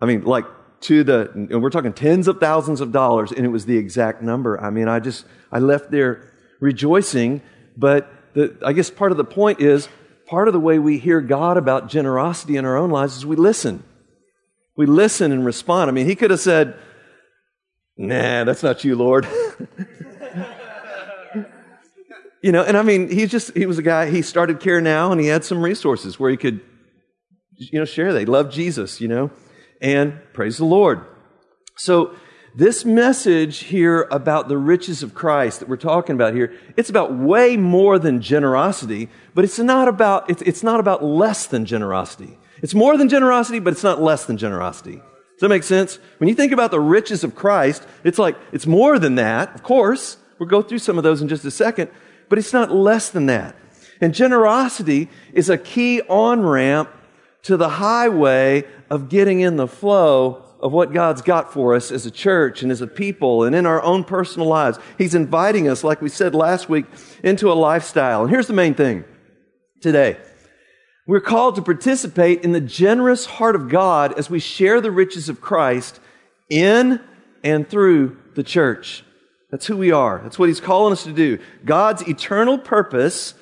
I 0.00 0.06
mean, 0.06 0.24
like 0.24 0.46
to 0.82 1.04
the, 1.04 1.30
and 1.34 1.62
we're 1.62 1.70
talking 1.70 1.92
tens 1.92 2.26
of 2.28 2.40
thousands 2.40 2.80
of 2.80 2.92
dollars, 2.92 3.32
and 3.32 3.44
it 3.44 3.50
was 3.50 3.66
the 3.66 3.76
exact 3.76 4.22
number. 4.22 4.58
I 4.60 4.70
mean, 4.70 4.88
I 4.88 5.00
just, 5.00 5.26
I 5.52 5.58
left 5.58 5.90
there 5.90 6.32
rejoicing, 6.60 7.42
but 7.76 8.10
the, 8.34 8.56
I 8.64 8.72
guess 8.72 8.90
part 8.90 9.12
of 9.12 9.18
the 9.18 9.24
point 9.24 9.60
is 9.60 9.88
part 10.26 10.48
of 10.48 10.54
the 10.54 10.60
way 10.60 10.78
we 10.78 10.98
hear 10.98 11.20
God 11.20 11.56
about 11.56 11.88
generosity 11.88 12.56
in 12.56 12.64
our 12.64 12.76
own 12.76 12.90
lives 12.90 13.16
is 13.16 13.26
we 13.26 13.36
listen. 13.36 13.82
We 14.76 14.86
listen 14.86 15.32
and 15.32 15.44
respond. 15.44 15.90
I 15.90 15.92
mean, 15.92 16.06
he 16.06 16.14
could 16.14 16.30
have 16.30 16.40
said, 16.40 16.78
Nah, 17.96 18.44
that's 18.44 18.62
not 18.62 18.82
you, 18.82 18.96
Lord. 18.96 19.28
you 22.42 22.52
know, 22.52 22.62
and 22.62 22.76
I 22.76 22.82
mean, 22.82 23.10
he 23.10 23.26
just, 23.26 23.54
he 23.56 23.66
was 23.66 23.78
a 23.78 23.82
guy, 23.82 24.10
he 24.10 24.22
started 24.22 24.60
Care 24.60 24.80
Now 24.80 25.12
and 25.12 25.20
he 25.20 25.26
had 25.26 25.44
some 25.44 25.62
resources 25.62 26.18
where 26.18 26.30
he 26.30 26.36
could, 26.36 26.60
you 27.56 27.78
know, 27.78 27.84
share. 27.84 28.12
They 28.12 28.24
love 28.24 28.50
Jesus, 28.50 29.00
you 29.00 29.08
know, 29.08 29.30
and 29.80 30.18
praise 30.32 30.56
the 30.56 30.64
Lord. 30.64 31.04
So, 31.76 32.14
this 32.54 32.84
message 32.84 33.58
here 33.58 34.08
about 34.10 34.48
the 34.48 34.58
riches 34.58 35.04
of 35.04 35.14
Christ 35.14 35.60
that 35.60 35.68
we're 35.68 35.76
talking 35.76 36.16
about 36.16 36.34
here, 36.34 36.52
it's 36.76 36.90
about 36.90 37.14
way 37.16 37.56
more 37.56 37.96
than 37.96 38.20
generosity, 38.20 39.08
but 39.34 39.44
it's 39.44 39.60
not 39.60 39.86
about, 39.86 40.28
it's, 40.28 40.42
it's 40.42 40.64
not 40.64 40.80
about 40.80 41.04
less 41.04 41.46
than 41.46 41.64
generosity. 41.64 42.36
It's 42.60 42.74
more 42.74 42.96
than 42.96 43.08
generosity, 43.08 43.60
but 43.60 43.72
it's 43.72 43.84
not 43.84 44.02
less 44.02 44.24
than 44.24 44.36
generosity. 44.36 44.96
Does 44.96 45.40
that 45.42 45.48
make 45.48 45.62
sense? 45.62 46.00
When 46.18 46.28
you 46.28 46.34
think 46.34 46.52
about 46.52 46.72
the 46.72 46.80
riches 46.80 47.22
of 47.22 47.36
Christ, 47.36 47.86
it's 48.02 48.18
like, 48.18 48.36
it's 48.52 48.66
more 48.66 48.98
than 48.98 49.14
that, 49.14 49.54
of 49.54 49.62
course. 49.62 50.16
We'll 50.38 50.48
go 50.48 50.60
through 50.60 50.80
some 50.80 50.98
of 50.98 51.04
those 51.04 51.22
in 51.22 51.28
just 51.28 51.44
a 51.44 51.50
second, 51.50 51.90
but 52.30 52.38
it's 52.38 52.54
not 52.54 52.70
less 52.70 53.10
than 53.10 53.26
that. 53.26 53.54
And 54.00 54.14
generosity 54.14 55.10
is 55.34 55.50
a 55.50 55.58
key 55.58 56.00
on 56.02 56.40
ramp 56.40 56.88
to 57.42 57.58
the 57.58 57.68
highway 57.68 58.64
of 58.88 59.10
getting 59.10 59.40
in 59.40 59.56
the 59.56 59.68
flow 59.68 60.42
of 60.60 60.72
what 60.72 60.92
God's 60.92 61.22
got 61.22 61.52
for 61.52 61.74
us 61.74 61.90
as 61.90 62.06
a 62.06 62.10
church 62.10 62.62
and 62.62 62.70
as 62.70 62.80
a 62.80 62.86
people 62.86 63.44
and 63.44 63.54
in 63.54 63.66
our 63.66 63.82
own 63.82 64.04
personal 64.04 64.46
lives. 64.46 64.78
He's 64.96 65.14
inviting 65.14 65.68
us, 65.68 65.82
like 65.82 66.00
we 66.00 66.08
said 66.08 66.34
last 66.34 66.68
week, 66.68 66.86
into 67.22 67.50
a 67.50 67.54
lifestyle. 67.54 68.22
And 68.22 68.30
here's 68.30 68.46
the 68.46 68.52
main 68.52 68.74
thing 68.74 69.04
today. 69.80 70.18
We're 71.06 71.20
called 71.20 71.56
to 71.56 71.62
participate 71.62 72.44
in 72.44 72.52
the 72.52 72.60
generous 72.60 73.26
heart 73.26 73.56
of 73.56 73.68
God 73.68 74.16
as 74.18 74.30
we 74.30 74.38
share 74.38 74.80
the 74.80 74.92
riches 74.92 75.28
of 75.28 75.40
Christ 75.40 75.98
in 76.48 77.00
and 77.42 77.68
through 77.68 78.18
the 78.34 78.44
church. 78.44 79.02
That's 79.50 79.66
who 79.66 79.76
we 79.76 79.90
are. 79.90 80.20
That's 80.22 80.38
what 80.38 80.48
He's 80.48 80.60
calling 80.60 80.92
us 80.92 81.04
to 81.04 81.12
do. 81.12 81.38
God's 81.64 82.02
eternal 82.08 82.58
purpose 82.58 83.34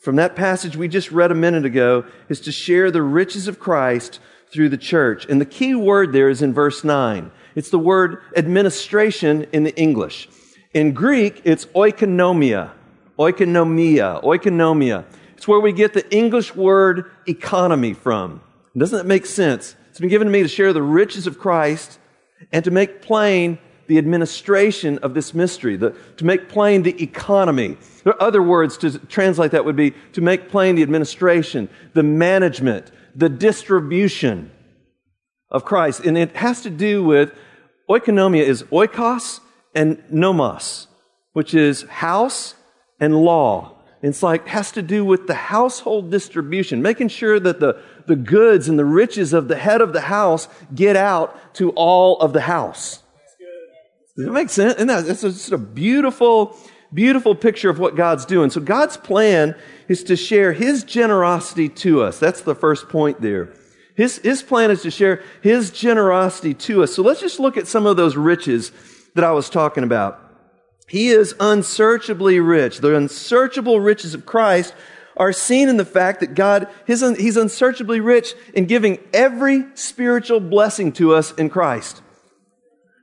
from 0.00 0.16
that 0.16 0.36
passage 0.36 0.76
we 0.76 0.86
just 0.86 1.10
read 1.10 1.30
a 1.30 1.34
minute 1.34 1.64
ago 1.64 2.04
is 2.28 2.40
to 2.42 2.52
share 2.52 2.90
the 2.90 3.02
riches 3.02 3.48
of 3.48 3.58
Christ 3.58 4.20
through 4.52 4.68
the 4.68 4.76
church. 4.76 5.24
And 5.26 5.40
the 5.40 5.46
key 5.46 5.74
word 5.74 6.12
there 6.12 6.28
is 6.28 6.42
in 6.42 6.52
verse 6.52 6.84
9. 6.84 7.30
It's 7.54 7.70
the 7.70 7.78
word 7.78 8.18
administration 8.36 9.46
in 9.52 9.64
the 9.64 9.74
English. 9.76 10.28
In 10.74 10.92
Greek, 10.92 11.40
it's 11.44 11.64
oikonomia. 11.66 12.72
Oikonomia. 13.18 14.22
Oikonomia. 14.22 15.04
It's 15.36 15.48
where 15.48 15.60
we 15.60 15.72
get 15.72 15.94
the 15.94 16.08
English 16.14 16.54
word 16.54 17.10
economy 17.26 17.94
from. 17.94 18.42
Doesn't 18.76 18.98
that 18.98 19.06
make 19.06 19.24
sense? 19.24 19.76
It's 19.90 20.00
been 20.00 20.08
given 20.08 20.26
to 20.26 20.32
me 20.32 20.42
to 20.42 20.48
share 20.48 20.72
the 20.72 20.82
riches 20.82 21.26
of 21.26 21.38
Christ 21.38 21.98
and 22.52 22.64
to 22.64 22.70
make 22.70 23.00
plain 23.00 23.58
the 23.86 23.98
administration 23.98 24.98
of 24.98 25.14
this 25.14 25.34
mystery, 25.34 25.76
the, 25.76 25.94
to 26.16 26.24
make 26.24 26.48
plain 26.48 26.82
the 26.82 27.02
economy. 27.02 27.76
There 28.02 28.12
are 28.14 28.22
other 28.22 28.42
words 28.42 28.76
to 28.78 28.98
translate 28.98 29.52
that 29.52 29.64
would 29.64 29.76
be 29.76 29.94
to 30.12 30.20
make 30.20 30.48
plain 30.48 30.76
the 30.76 30.82
administration, 30.82 31.68
the 31.92 32.02
management, 32.02 32.90
the 33.14 33.28
distribution 33.28 34.50
of 35.50 35.64
Christ. 35.64 36.00
And 36.00 36.18
it 36.18 36.36
has 36.36 36.62
to 36.62 36.70
do 36.70 37.04
with 37.04 37.32
oikonomia 37.88 38.42
is 38.42 38.62
oikos 38.64 39.40
and 39.74 40.02
nomos, 40.10 40.88
which 41.32 41.54
is 41.54 41.82
house 41.82 42.54
and 43.00 43.14
law. 43.14 43.74
It's 44.02 44.22
like 44.22 44.48
has 44.48 44.70
to 44.72 44.82
do 44.82 45.02
with 45.02 45.26
the 45.26 45.34
household 45.34 46.10
distribution, 46.10 46.82
making 46.82 47.08
sure 47.08 47.40
that 47.40 47.58
the, 47.58 47.80
the 48.06 48.16
goods 48.16 48.68
and 48.68 48.78
the 48.78 48.84
riches 48.84 49.32
of 49.32 49.48
the 49.48 49.56
head 49.56 49.80
of 49.80 49.94
the 49.94 50.02
house 50.02 50.46
get 50.74 50.94
out 50.94 51.54
to 51.54 51.70
all 51.70 52.20
of 52.20 52.34
the 52.34 52.42
house. 52.42 53.02
Does 54.16 54.26
that 54.26 54.32
make 54.32 54.50
sense? 54.50 54.74
And 54.78 54.88
that's 54.88 55.22
just 55.22 55.52
a 55.52 55.58
beautiful, 55.58 56.56
beautiful 56.92 57.34
picture 57.34 57.70
of 57.70 57.78
what 57.78 57.96
God's 57.96 58.24
doing. 58.24 58.50
So 58.50 58.60
God's 58.60 58.96
plan 58.96 59.56
is 59.88 60.04
to 60.04 60.16
share 60.16 60.52
His 60.52 60.84
generosity 60.84 61.68
to 61.68 62.02
us. 62.02 62.18
That's 62.18 62.42
the 62.42 62.54
first 62.54 62.88
point 62.88 63.20
there. 63.20 63.52
His, 63.96 64.18
his 64.18 64.42
plan 64.42 64.70
is 64.70 64.82
to 64.82 64.90
share 64.90 65.22
His 65.42 65.70
generosity 65.70 66.54
to 66.54 66.82
us. 66.82 66.94
So 66.94 67.02
let's 67.02 67.20
just 67.20 67.40
look 67.40 67.56
at 67.56 67.66
some 67.66 67.86
of 67.86 67.96
those 67.96 68.16
riches 68.16 68.72
that 69.14 69.24
I 69.24 69.32
was 69.32 69.50
talking 69.50 69.84
about. 69.84 70.20
He 70.88 71.08
is 71.08 71.34
unsearchably 71.40 72.40
rich. 72.40 72.78
The 72.78 72.94
unsearchable 72.94 73.80
riches 73.80 74.14
of 74.14 74.26
Christ 74.26 74.74
are 75.16 75.32
seen 75.32 75.68
in 75.68 75.76
the 75.76 75.84
fact 75.84 76.20
that 76.20 76.34
God, 76.34 76.68
his, 76.86 77.00
He's 77.18 77.36
unsearchably 77.36 78.00
rich 78.00 78.34
in 78.52 78.66
giving 78.66 78.98
every 79.12 79.64
spiritual 79.74 80.40
blessing 80.40 80.92
to 80.92 81.14
us 81.14 81.32
in 81.32 81.50
Christ. 81.50 82.02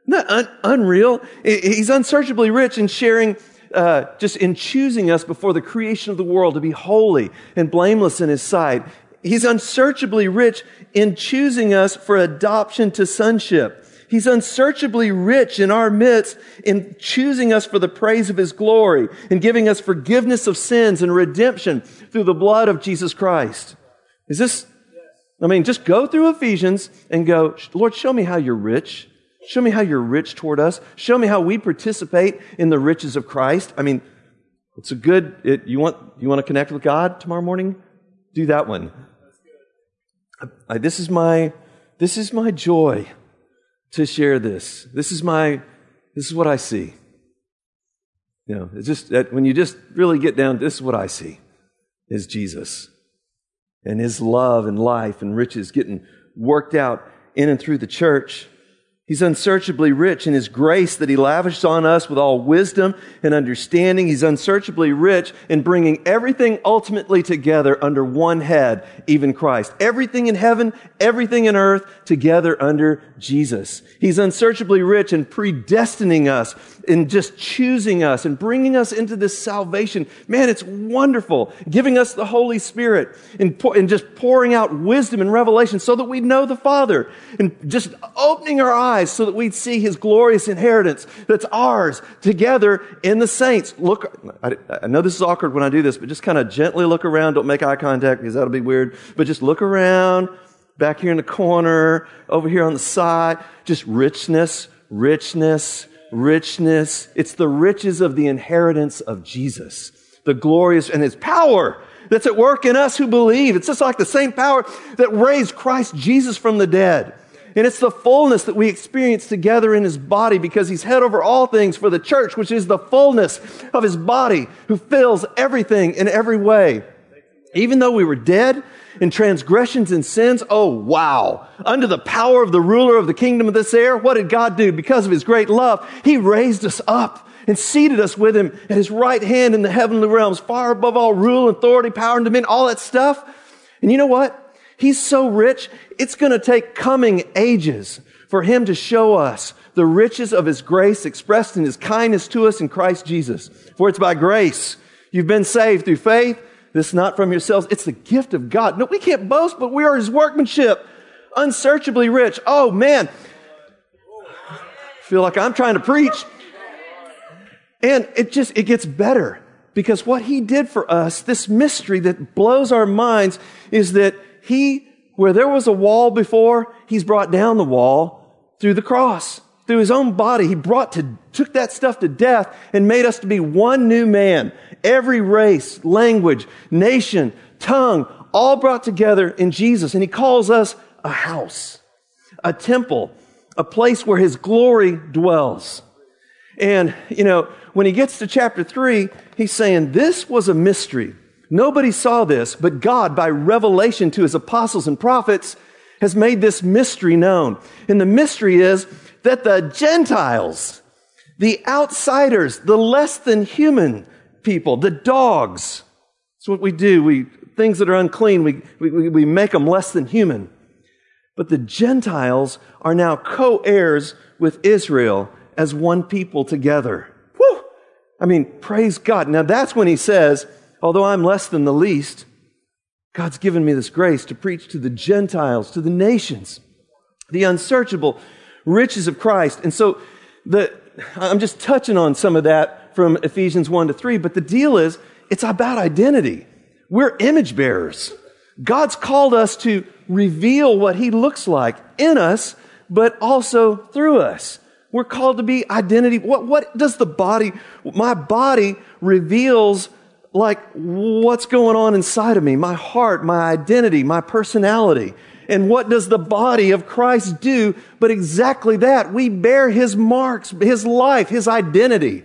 That 0.08 0.30
un- 0.30 0.50
unreal? 0.64 1.22
He's 1.44 1.90
unsearchably 1.90 2.50
rich 2.50 2.78
in 2.78 2.88
sharing 2.88 3.38
uh, 3.74 4.06
just 4.18 4.36
in 4.38 4.56
choosing 4.56 5.10
us 5.12 5.24
before 5.24 5.54
the 5.54 5.62
creation 5.62 6.12
of 6.12 6.18
the 6.18 6.24
world 6.24 6.56
to 6.56 6.60
be 6.60 6.72
holy 6.72 7.30
and 7.56 7.72
blameless 7.72 8.22
in 8.22 8.30
His 8.30 8.42
sight. 8.42 8.84
He's 9.24 9.46
unsearchably 9.46 10.28
rich 10.28 10.64
in 10.94 11.16
choosing 11.16 11.74
us 11.74 11.96
for 11.96 12.18
adoption 12.18 12.92
to 12.92 13.06
sonship. 13.06 13.86
He's 14.10 14.28
unsearchably 14.28 15.12
rich 15.12 15.60
in 15.60 15.72
our 15.72 15.90
midst 15.90 16.38
in 16.66 16.96
choosing 17.00 17.54
us 17.54 17.66
for 17.66 17.80
the 17.80 17.88
praise 17.88 18.30
of 18.30 18.36
His 18.36 18.52
glory 18.52 19.08
and 19.30 19.40
giving 19.40 19.70
us 19.70 19.80
forgiveness 19.80 20.48
of 20.48 20.58
sins 20.58 21.02
and 21.02 21.14
redemption 21.14 21.82
through 21.82 22.26
the 22.26 22.34
blood 22.34 22.68
of 22.68 22.82
Jesus 22.82 23.14
Christ. 23.14 23.78
Is 24.28 24.38
this, 24.38 24.66
I 25.42 25.48
mean, 25.48 25.64
just 25.64 25.86
go 25.86 26.08
through 26.08 26.30
Ephesians 26.30 26.90
and 27.10 27.26
go, 27.26 27.56
Lord, 27.74 27.96
show 27.96 28.12
me 28.12 28.24
how 28.24 28.36
you're 28.36 28.56
rich. 28.56 29.08
Show 29.48 29.62
me 29.62 29.72
how 29.72 29.82
you're 29.82 30.02
rich 30.02 30.36
toward 30.36 30.60
us. 30.60 30.82
Show 30.96 31.18
me 31.18 31.28
how 31.28 31.42
we 31.42 31.58
participate 31.58 32.40
in 32.58 32.70
the 32.70 32.80
riches 32.80 33.16
of 33.16 33.28
Christ. 33.28 33.74
I 33.78 33.82
mean, 33.82 34.02
it's 34.78 34.92
a 34.92 34.96
good, 34.96 35.36
it, 35.44 35.68
you 35.68 35.80
want, 35.80 35.98
you 36.20 36.30
want 36.30 36.40
to 36.40 36.44
connect 36.44 36.72
with 36.72 36.82
God 36.82 37.20
tomorrow 37.20 37.42
morning? 37.42 37.76
Do 38.34 38.46
that 38.48 38.68
one. 38.68 38.92
I, 40.70 40.78
this 40.78 41.00
is 41.00 41.10
my, 41.10 41.54
this 41.98 42.18
is 42.18 42.34
my 42.34 42.52
joy 42.52 43.08
to 43.92 44.06
share 44.06 44.40
this. 44.40 44.88
This 44.94 45.12
is 45.12 45.24
my, 45.24 45.62
this 46.16 46.26
is 46.28 46.34
what 46.34 46.48
I 46.48 46.56
see. 46.56 46.94
You 48.48 48.56
know, 48.56 48.70
it's 48.74 48.88
just 48.88 49.10
that 49.10 49.34
when 49.34 49.46
you 49.46 49.54
just 49.54 49.78
really 49.94 50.20
get 50.20 50.36
down, 50.36 50.60
this 50.60 50.76
is 50.76 50.82
what 50.82 50.96
I 50.96 51.08
see 51.08 51.40
is 52.10 52.28
Jesus 52.28 52.90
and 53.86 54.00
his 54.00 54.22
love 54.22 54.66
and 54.66 54.78
life 54.78 55.22
and 55.22 55.36
riches 55.36 55.72
getting 55.72 56.06
worked 56.36 56.76
out 56.76 57.04
in 57.36 57.50
and 57.50 57.60
through 57.60 57.78
the 57.78 57.88
church. 57.88 58.48
He's 59.12 59.21
unsearchably 59.21 59.91
rich 59.91 60.26
in 60.26 60.34
His 60.34 60.47
grace 60.47 60.95
that 60.95 61.10
He 61.10 61.17
lavishes 61.17 61.65
on 61.65 61.86
us 61.86 62.08
with 62.08 62.17
all 62.17 62.39
wisdom 62.39 62.95
and 63.21 63.34
understanding. 63.34 64.08
He's 64.08 64.24
unsearchably 64.24 64.93
rich 64.93 65.34
in 65.50 65.63
bringing 65.63 66.02
everything 66.08 66.60
ultimately 66.63 67.21
together 67.21 67.78
under 67.84 68.06
one 68.06 68.39
head, 68.39 68.88
even 69.08 69.34
Christ. 69.34 69.74
Everything 69.82 70.28
in 70.28 70.36
heaven, 70.36 70.71
everything 71.02 71.46
in 71.46 71.56
earth 71.56 71.86
together 72.06 72.62
under 72.62 73.02
Jesus. 73.18 73.82
He's 74.00 74.18
unsearchably 74.18 74.82
rich 74.82 75.12
in 75.12 75.26
predestining 75.26 76.28
us, 76.28 76.56
in 76.88 77.10
just 77.10 77.38
choosing 77.38 78.04
us 78.04 78.26
and 78.26 78.38
bringing 78.38 78.76
us 78.76 78.92
into 78.92 79.16
this 79.16 79.38
salvation. 79.38 80.08
Man, 80.28 80.50
it's 80.50 80.64
wonderful. 80.64 81.52
Giving 81.70 81.98
us 81.98 82.14
the 82.14 82.26
Holy 82.26 82.60
Spirit 82.60 83.18
and, 83.40 83.62
and 83.76 83.90
just 83.90 84.16
pouring 84.16 84.54
out 84.54 84.78
wisdom 84.78 85.22
and 85.22 85.32
revelation 85.32 85.80
so 85.80 85.96
that 85.96 86.06
we 86.06 86.22
know 86.22 86.46
the 86.46 86.56
Father 86.56 87.12
and 87.40 87.56
just 87.68 87.94
opening 88.16 88.62
our 88.62 88.74
eyes 88.74 89.12
so 89.12 89.26
that 89.26 89.36
we'd 89.36 89.54
see 89.54 89.80
his 89.80 89.96
glorious 89.96 90.48
inheritance 90.48 91.08
that's 91.28 91.46
ours 91.52 92.02
together 92.22 92.84
in 93.04 93.20
the 93.20 93.28
saints. 93.28 93.74
Look, 93.78 94.20
I, 94.44 94.56
I 94.82 94.88
know 94.88 95.02
this 95.02 95.16
is 95.16 95.22
awkward 95.22 95.54
when 95.54 95.64
I 95.64 95.70
do 95.70 95.82
this, 95.82 95.98
but 95.98 96.10
just 96.10 96.24
kind 96.24 96.38
of 96.38 96.50
gently 96.50 96.86
look 96.86 97.06
around. 97.06 97.34
Don't 97.34 97.48
make 97.48 97.64
eye 97.64 97.76
contact 97.76 98.22
because 98.22 98.34
that'll 98.34 98.50
be 98.50 98.62
weird. 98.62 98.96
But 99.16 99.28
just 99.28 99.42
look 99.42 99.62
around 99.62 100.30
back 100.78 101.00
here 101.00 101.12
in 101.12 101.18
the 101.18 101.24
corner, 101.24 102.08
over 102.30 102.50
here 102.50 102.64
on 102.64 102.74
the 102.74 102.80
side. 102.80 103.38
Just 103.66 103.86
richness, 103.86 104.68
richness, 104.90 105.88
richness. 106.12 107.08
It's 107.16 107.34
the 107.34 107.48
riches 107.48 108.02
of 108.02 108.16
the 108.16 108.28
inheritance 108.28 109.02
of 109.02 109.24
Jesus. 109.24 109.92
The 110.24 110.34
glorious 110.34 110.90
and 110.90 111.02
his 111.02 111.16
power 111.16 111.82
that's 112.10 112.26
at 112.26 112.36
work 112.36 112.66
in 112.66 112.76
us 112.76 112.98
who 112.98 113.08
believe. 113.08 113.56
It's 113.56 113.68
just 113.68 113.82
like 113.82 113.98
the 113.98 114.06
same 114.06 114.34
power 114.34 114.66
that 114.98 115.12
raised 115.14 115.56
Christ 115.56 115.96
Jesus 115.96 116.38
from 116.38 116.58
the 116.58 116.68
dead. 116.68 117.14
And 117.56 117.68
it's 117.68 117.80
the 117.80 117.92
fullness 117.92 118.44
that 118.46 118.56
we 118.56 118.70
experience 118.70 119.28
together 119.28 119.76
in 119.76 119.84
his 119.84 119.98
body 119.98 120.38
because 120.38 120.70
he's 120.70 120.84
head 120.84 121.04
over 121.04 121.22
all 121.22 121.48
things 121.48 121.76
for 121.76 121.90
the 121.90 122.00
church, 122.00 122.38
which 122.38 122.52
is 122.52 122.68
the 122.68 122.78
fullness 122.78 123.40
of 123.74 123.84
his 123.84 123.98
body 123.98 124.48
who 124.68 124.78
fills 124.78 125.26
everything 125.36 125.94
in 125.96 126.08
every 126.08 126.38
way. 126.38 126.84
Even 127.54 127.80
though 127.80 127.92
we 127.92 128.06
were 128.06 128.16
dead 128.16 128.64
in 129.00 129.10
transgressions 129.10 129.92
and 129.92 130.06
sins, 130.06 130.44
oh 130.50 130.68
wow. 130.68 131.48
Under 131.66 131.88
the 131.88 131.98
power 131.98 132.44
of 132.44 132.52
the 132.52 132.62
ruler 132.62 132.98
of 132.98 133.08
the 133.08 133.14
kingdom 133.14 133.48
of 133.48 133.54
this 133.54 133.74
air, 133.74 133.98
what 133.98 134.14
did 134.16 134.30
God 134.30 134.56
do? 134.58 134.72
Because 134.72 135.06
of 135.06 135.12
his 135.12 135.24
great 135.24 135.50
love, 135.50 135.88
he 136.04 136.18
raised 136.18 136.66
us 136.66 136.82
up 136.88 137.28
and 137.48 137.58
seated 137.58 138.00
us 138.00 138.18
with 138.18 138.38
him 138.38 138.58
at 138.70 138.78
his 138.78 138.92
right 138.92 139.22
hand 139.22 139.56
in 139.56 139.62
the 139.62 139.72
heavenly 139.72 140.08
realms, 140.08 140.40
far 140.40 140.72
above 140.72 140.96
all 140.96 141.14
rule, 141.14 141.50
authority, 141.50 141.90
power, 141.90 142.18
and 142.18 142.26
dominion, 142.26 142.46
all 142.46 142.68
that 142.68 142.80
stuff. 142.80 143.24
And 143.82 143.92
you 143.92 143.98
know 143.98 144.06
what? 144.06 144.38
He's 144.78 145.00
so 145.00 145.28
rich, 145.28 145.70
it's 146.00 146.16
going 146.16 146.32
to 146.32 146.40
take 146.40 146.74
coming 146.74 147.24
ages 147.36 148.02
for 148.28 148.44
him 148.44 148.66
to 148.66 148.74
show 148.74 149.16
us 149.16 149.54
the 149.74 149.86
riches 149.86 150.34
of 150.34 150.46
his 150.46 150.62
grace 150.62 151.06
expressed 151.06 151.58
in 151.58 151.64
his 151.64 151.78
kindness 151.78 152.28
to 152.30 152.48
us 152.48 152.62
in 152.62 152.70
Christ 152.70 153.06
Jesus. 153.06 153.50
For 153.76 153.90
it's 153.90 154.00
by 154.00 154.16
grace 154.16 154.78
you've 155.12 155.28
been 155.28 155.44
saved 155.44 155.86
through 155.86 155.98
faith. 155.98 156.42
This 156.74 156.94
not 156.94 157.16
from 157.16 157.32
yourselves. 157.32 157.68
It's 157.70 157.86
the 157.86 157.92
gift 157.92 158.34
of 158.34 158.50
God. 158.50 158.78
No, 158.78 158.86
we 158.86 159.00
can't 159.00 159.28
boast, 159.28 159.60
but 159.60 159.74
we 159.74 159.84
are 159.84 159.96
his 159.96 160.10
workmanship, 160.10 160.86
unsearchably 161.36 162.10
rich. 162.10 162.40
Oh 162.46 162.72
man. 162.72 163.10
Feel 165.04 165.22
like 165.22 165.38
I'm 165.38 165.54
trying 165.54 165.74
to 165.74 165.82
preach. 165.82 166.26
And 167.84 168.08
it 168.16 168.32
just, 168.32 168.58
it 168.58 168.64
gets 168.64 168.86
better 168.86 169.42
because 169.74 170.06
what 170.06 170.22
he 170.22 170.42
did 170.42 170.70
for 170.70 170.90
us, 170.90 171.22
this 171.22 171.50
mystery 171.50 172.00
that 172.02 172.36
blows 172.36 172.72
our 172.72 172.86
minds 172.86 173.40
is 173.72 173.94
that 173.94 174.16
he, 174.42 174.88
where 175.16 175.34
there 175.34 175.48
was 175.48 175.68
a 175.68 175.72
wall 175.72 176.12
before, 176.12 176.74
he's 176.88 177.04
brought 177.04 177.32
down 177.32 177.58
the 177.58 177.64
wall 177.64 178.54
through 178.60 178.76
the 178.76 178.82
cross. 178.82 179.42
Through 179.72 179.80
his 179.80 179.90
own 179.90 180.12
body, 180.18 180.50
he 180.50 180.56
brought 180.56 180.92
to, 180.92 181.18
took 181.32 181.54
that 181.54 181.72
stuff 181.72 182.00
to 182.00 182.10
death 182.10 182.54
and 182.74 182.90
made 182.90 183.06
us 183.06 183.20
to 183.20 183.26
be 183.26 183.40
one 183.40 183.88
new 183.88 184.06
man. 184.06 184.52
Every 184.84 185.22
race, 185.22 185.86
language, 185.86 186.46
nation, 186.70 187.32
tongue, 187.58 188.06
all 188.34 188.58
brought 188.58 188.84
together 188.84 189.30
in 189.30 189.50
Jesus. 189.52 189.94
And 189.94 190.04
he 190.04 190.10
calls 190.10 190.50
us 190.50 190.76
a 191.06 191.10
house, 191.10 191.80
a 192.44 192.52
temple, 192.52 193.12
a 193.56 193.64
place 193.64 194.06
where 194.06 194.18
his 194.18 194.36
glory 194.36 194.98
dwells. 194.98 195.84
And, 196.58 196.94
you 197.08 197.24
know, 197.24 197.44
when 197.72 197.86
he 197.86 197.94
gets 197.94 198.20
to 198.20 198.28
chapter 198.28 198.66
three, 198.66 199.08
he's 199.38 199.54
saying 199.54 199.94
this 199.94 200.28
was 200.28 200.50
a 200.50 200.54
mystery. 200.54 201.16
Nobody 201.50 201.94
saw 201.94 202.26
this, 202.26 202.56
but 202.56 202.82
God, 202.82 203.16
by 203.16 203.30
revelation 203.30 204.12
to 204.12 204.24
his 204.24 204.36
apostles 204.36 204.86
and 204.86 205.00
prophets, 205.00 205.56
has 206.02 206.14
made 206.14 206.42
this 206.42 206.62
mystery 206.62 207.16
known. 207.16 207.58
And 207.88 208.02
the 208.02 208.06
mystery 208.06 208.60
is 208.60 208.86
that 209.24 209.44
the 209.44 209.62
Gentiles, 209.62 210.82
the 211.38 211.66
outsiders, 211.68 212.60
the 212.60 212.78
less 212.78 213.18
than 213.18 213.44
human 213.44 214.06
people, 214.44 214.78
the 214.78 214.92
dogs, 214.92 215.84
that's 216.38 216.48
what 216.48 216.62
we 216.62 216.72
do. 216.72 217.04
We, 217.04 217.26
things 217.56 217.80
that 217.80 217.90
are 217.90 217.96
unclean, 217.96 218.44
we, 218.44 218.62
we, 218.80 219.10
we 219.10 219.26
make 219.26 219.52
them 219.52 219.68
less 219.68 219.92
than 219.92 220.08
human. 220.08 220.50
But 221.36 221.50
the 221.50 221.58
Gentiles 221.58 222.60
are 222.82 222.96
now 222.96 223.16
co 223.16 223.58
heirs 223.60 224.16
with 224.40 224.60
Israel 224.66 225.30
as 225.58 225.74
one 225.74 226.04
people 226.04 226.44
together. 226.44 227.14
Whew! 227.38 227.64
I 228.20 228.26
mean, 228.26 228.46
praise 228.60 228.98
God. 228.98 229.28
Now 229.28 229.44
that's 229.44 229.76
when 229.76 229.88
he 229.88 229.96
says, 229.96 230.46
although 230.82 231.06
I'm 231.06 231.24
less 231.24 231.48
than 231.48 231.66
the 231.66 231.74
least, 231.74 232.26
God's 233.14 233.38
given 233.38 233.66
me 233.66 233.74
this 233.74 233.90
grace 233.90 234.26
to 234.26 234.36
preach 234.36 234.68
to 234.70 234.80
the 234.80 234.90
Gentiles, 234.90 235.72
to 235.72 235.82
the 235.82 235.90
nations, 235.90 236.60
the 237.30 237.44
unsearchable 237.44 238.20
riches 238.65 239.08
of 239.08 239.19
Christ. 239.19 239.62
And 239.63 239.74
so 239.74 240.00
the, 240.45 240.74
I'm 241.15 241.39
just 241.39 241.60
touching 241.60 241.97
on 241.97 242.15
some 242.15 242.36
of 242.36 242.43
that 242.43 242.95
from 242.95 243.17
Ephesians 243.24 243.69
1 243.69 243.88
to 243.88 243.93
3, 243.93 244.17
but 244.17 244.34
the 244.34 244.41
deal 244.41 244.78
is 244.78 244.97
it's 245.30 245.43
about 245.43 245.78
identity. 245.78 246.45
We're 246.89 247.15
image 247.19 247.56
bearers. 247.56 248.13
God's 248.62 248.95
called 248.95 249.34
us 249.34 249.56
to 249.58 249.86
reveal 250.10 250.78
what 250.78 250.97
he 250.97 251.10
looks 251.10 251.47
like 251.47 251.78
in 251.97 252.17
us, 252.17 252.56
but 252.89 253.17
also 253.21 253.78
through 253.78 254.19
us. 254.19 254.60
We're 254.91 255.06
called 255.06 255.38
to 255.38 255.43
be 255.43 255.69
identity. 255.69 256.19
What, 256.19 256.45
what 256.45 256.78
does 256.78 256.97
the 256.97 257.06
body, 257.06 257.54
my 257.95 258.13
body 258.13 258.76
reveals 259.00 259.88
like 260.34 260.60
what's 260.74 261.45
going 261.45 261.76
on 261.76 261.95
inside 261.95 262.38
of 262.38 262.43
me, 262.43 262.56
my 262.56 262.74
heart, 262.74 263.24
my 263.24 263.50
identity, 263.52 264.04
my 264.04 264.21
personality. 264.21 265.13
And 265.48 265.70
what 265.70 265.90
does 265.90 266.08
the 266.08 266.20
body 266.20 266.72
of 266.72 266.86
Christ 266.86 267.42
do? 267.42 267.76
But 268.00 268.12
exactly 268.12 268.78
that. 268.78 269.14
We 269.14 269.30
bear 269.30 269.70
his 269.70 269.96
marks, 269.96 270.52
his 270.52 270.86
life, 270.86 271.30
his 271.30 271.48
identity. 271.48 272.24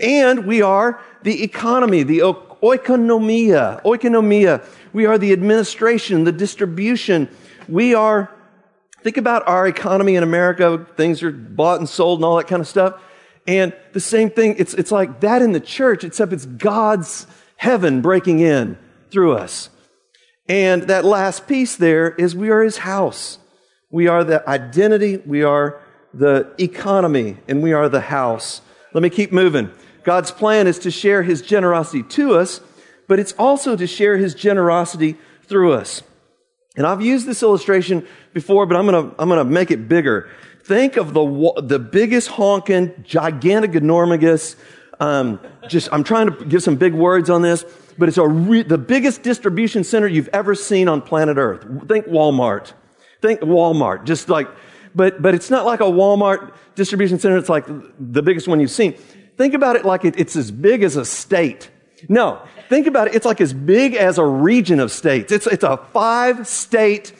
And 0.00 0.46
we 0.46 0.62
are 0.62 1.00
the 1.22 1.42
economy, 1.42 2.02
the 2.02 2.20
oikonomia, 2.20 3.82
oikonomia. 3.82 4.64
We 4.92 5.06
are 5.06 5.18
the 5.18 5.32
administration, 5.32 6.24
the 6.24 6.32
distribution. 6.32 7.28
We 7.68 7.94
are, 7.94 8.30
think 9.00 9.16
about 9.16 9.46
our 9.48 9.66
economy 9.66 10.16
in 10.16 10.22
America. 10.22 10.86
Things 10.96 11.22
are 11.22 11.32
bought 11.32 11.78
and 11.80 11.88
sold 11.88 12.18
and 12.18 12.24
all 12.24 12.36
that 12.36 12.46
kind 12.46 12.60
of 12.60 12.68
stuff. 12.68 13.00
And 13.46 13.74
the 13.92 14.00
same 14.00 14.30
thing, 14.30 14.56
it's, 14.58 14.74
it's 14.74 14.92
like 14.92 15.20
that 15.20 15.42
in 15.42 15.52
the 15.52 15.60
church, 15.60 16.04
except 16.04 16.32
it's 16.32 16.46
God's 16.46 17.26
heaven 17.56 18.00
breaking 18.00 18.38
in 18.38 18.78
through 19.10 19.32
us. 19.32 19.68
And 20.48 20.84
that 20.84 21.04
last 21.04 21.46
piece 21.46 21.76
there 21.76 22.10
is 22.10 22.34
we 22.34 22.50
are 22.50 22.62
his 22.62 22.78
house. 22.78 23.38
We 23.90 24.08
are 24.08 24.24
the 24.24 24.48
identity, 24.48 25.18
we 25.18 25.42
are 25.42 25.80
the 26.14 26.52
economy, 26.58 27.36
and 27.46 27.62
we 27.62 27.72
are 27.72 27.88
the 27.88 28.00
house. 28.00 28.60
Let 28.92 29.02
me 29.02 29.10
keep 29.10 29.32
moving. 29.32 29.70
God's 30.02 30.30
plan 30.30 30.66
is 30.66 30.78
to 30.80 30.90
share 30.90 31.22
his 31.22 31.42
generosity 31.42 32.02
to 32.02 32.34
us, 32.34 32.60
but 33.06 33.18
it's 33.18 33.32
also 33.32 33.76
to 33.76 33.86
share 33.86 34.16
his 34.16 34.34
generosity 34.34 35.16
through 35.44 35.72
us. 35.72 36.02
And 36.76 36.86
I've 36.86 37.02
used 37.02 37.26
this 37.26 37.42
illustration 37.42 38.06
before, 38.32 38.66
but 38.66 38.76
I'm 38.76 38.86
going 38.86 39.10
to 39.10 39.14
I'm 39.20 39.28
going 39.28 39.38
to 39.38 39.44
make 39.44 39.70
it 39.70 39.88
bigger. 39.88 40.30
Think 40.64 40.96
of 40.96 41.12
the, 41.12 41.62
the 41.62 41.78
biggest 41.78 42.28
honking, 42.28 42.92
gigantic, 43.04 43.74
enormous, 43.74 44.56
um, 45.00 45.40
just, 45.66 45.88
I'm 45.92 46.04
trying 46.04 46.30
to 46.30 46.44
give 46.44 46.62
some 46.62 46.76
big 46.76 46.94
words 46.94 47.28
on 47.28 47.42
this, 47.42 47.64
but 47.98 48.08
it's 48.08 48.18
re- 48.18 48.62
the 48.62 48.78
biggest 48.78 49.22
distribution 49.22 49.84
center 49.84 50.06
you've 50.06 50.28
ever 50.28 50.54
seen 50.54 50.88
on 50.88 51.02
planet 51.02 51.36
Earth. 51.36 51.62
Think 51.88 52.06
Walmart. 52.06 52.72
Think 53.20 53.40
Walmart. 53.40 54.04
Just 54.04 54.28
like, 54.28 54.48
but, 54.94 55.22
but 55.22 55.34
it's 55.34 55.50
not 55.50 55.64
like 55.64 55.80
a 55.80 55.84
Walmart 55.84 56.54
distribution 56.74 57.18
center. 57.18 57.36
It's 57.36 57.48
like 57.48 57.66
the 57.66 58.22
biggest 58.22 58.48
one 58.48 58.60
you've 58.60 58.70
seen. 58.70 58.94
Think 59.36 59.54
about 59.54 59.76
it 59.76 59.84
like 59.84 60.04
it, 60.04 60.18
it's 60.18 60.36
as 60.36 60.50
big 60.50 60.82
as 60.82 60.96
a 60.96 61.04
state. 61.04 61.70
No, 62.08 62.42
think 62.68 62.86
about 62.86 63.08
it. 63.08 63.14
It's 63.14 63.26
like 63.26 63.40
as 63.40 63.52
big 63.52 63.94
as 63.94 64.18
a 64.18 64.24
region 64.24 64.80
of 64.80 64.90
states. 64.90 65.32
It's, 65.32 65.46
it's 65.46 65.64
a 65.64 65.76
five 65.76 66.46
state 66.46 67.12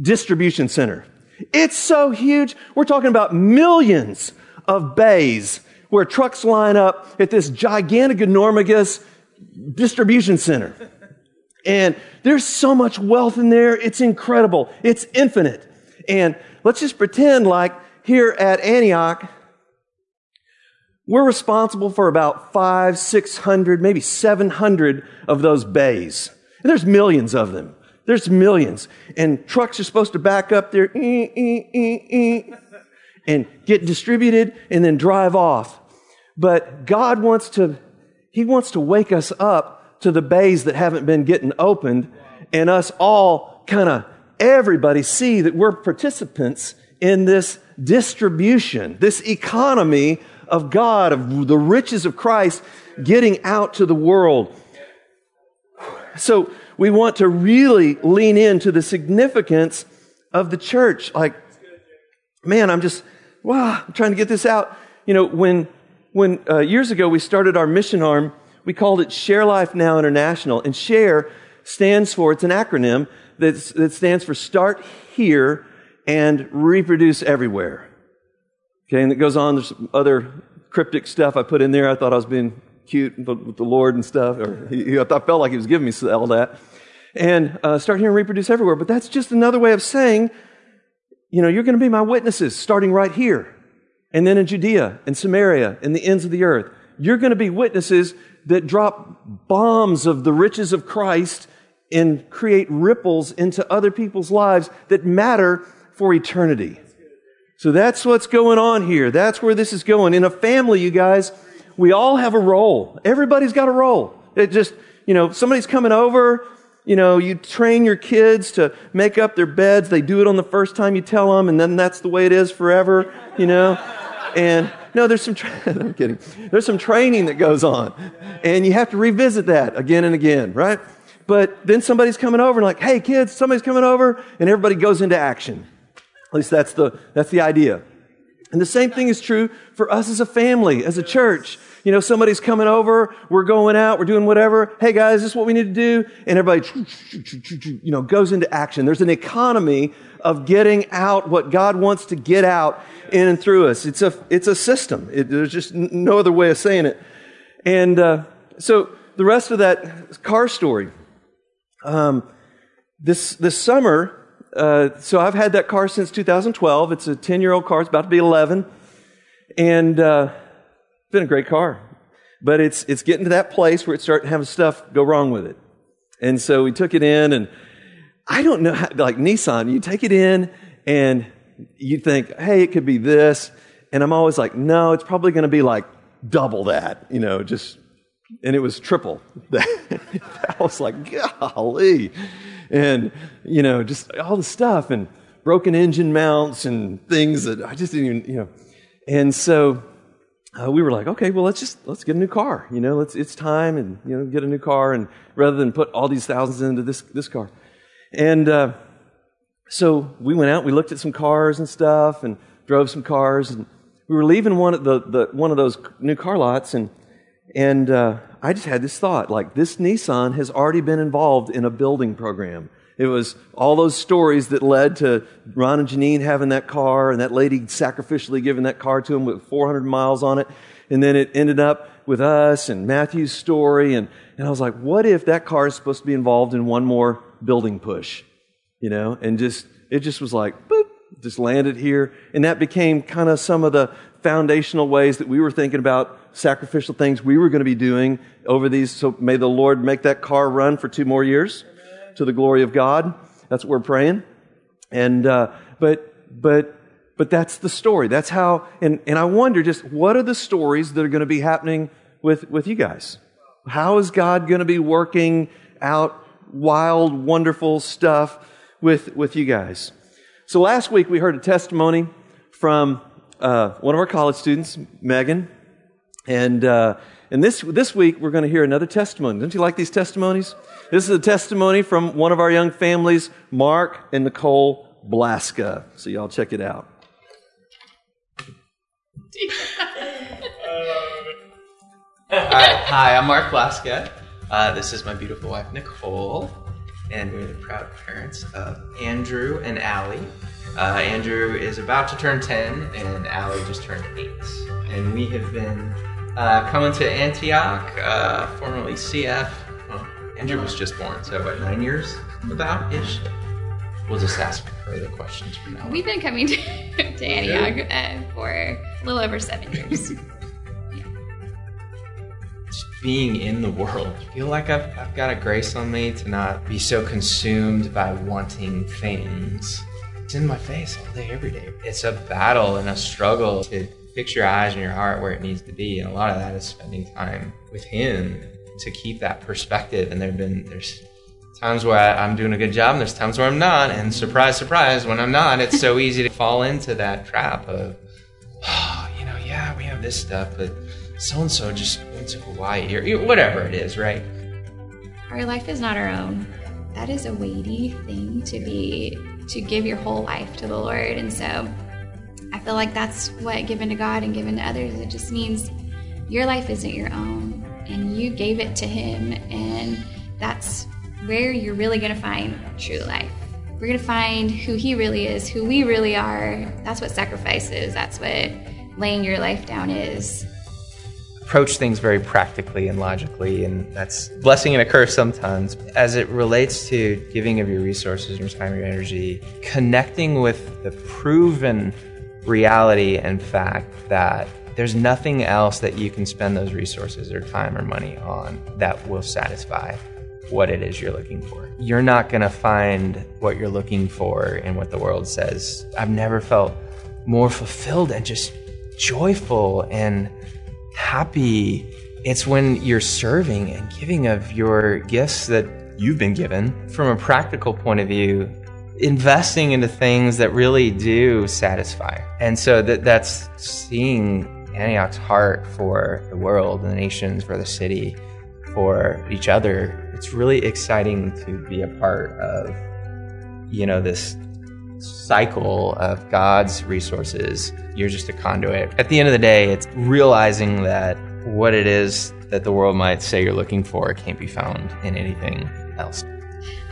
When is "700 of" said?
24.00-25.42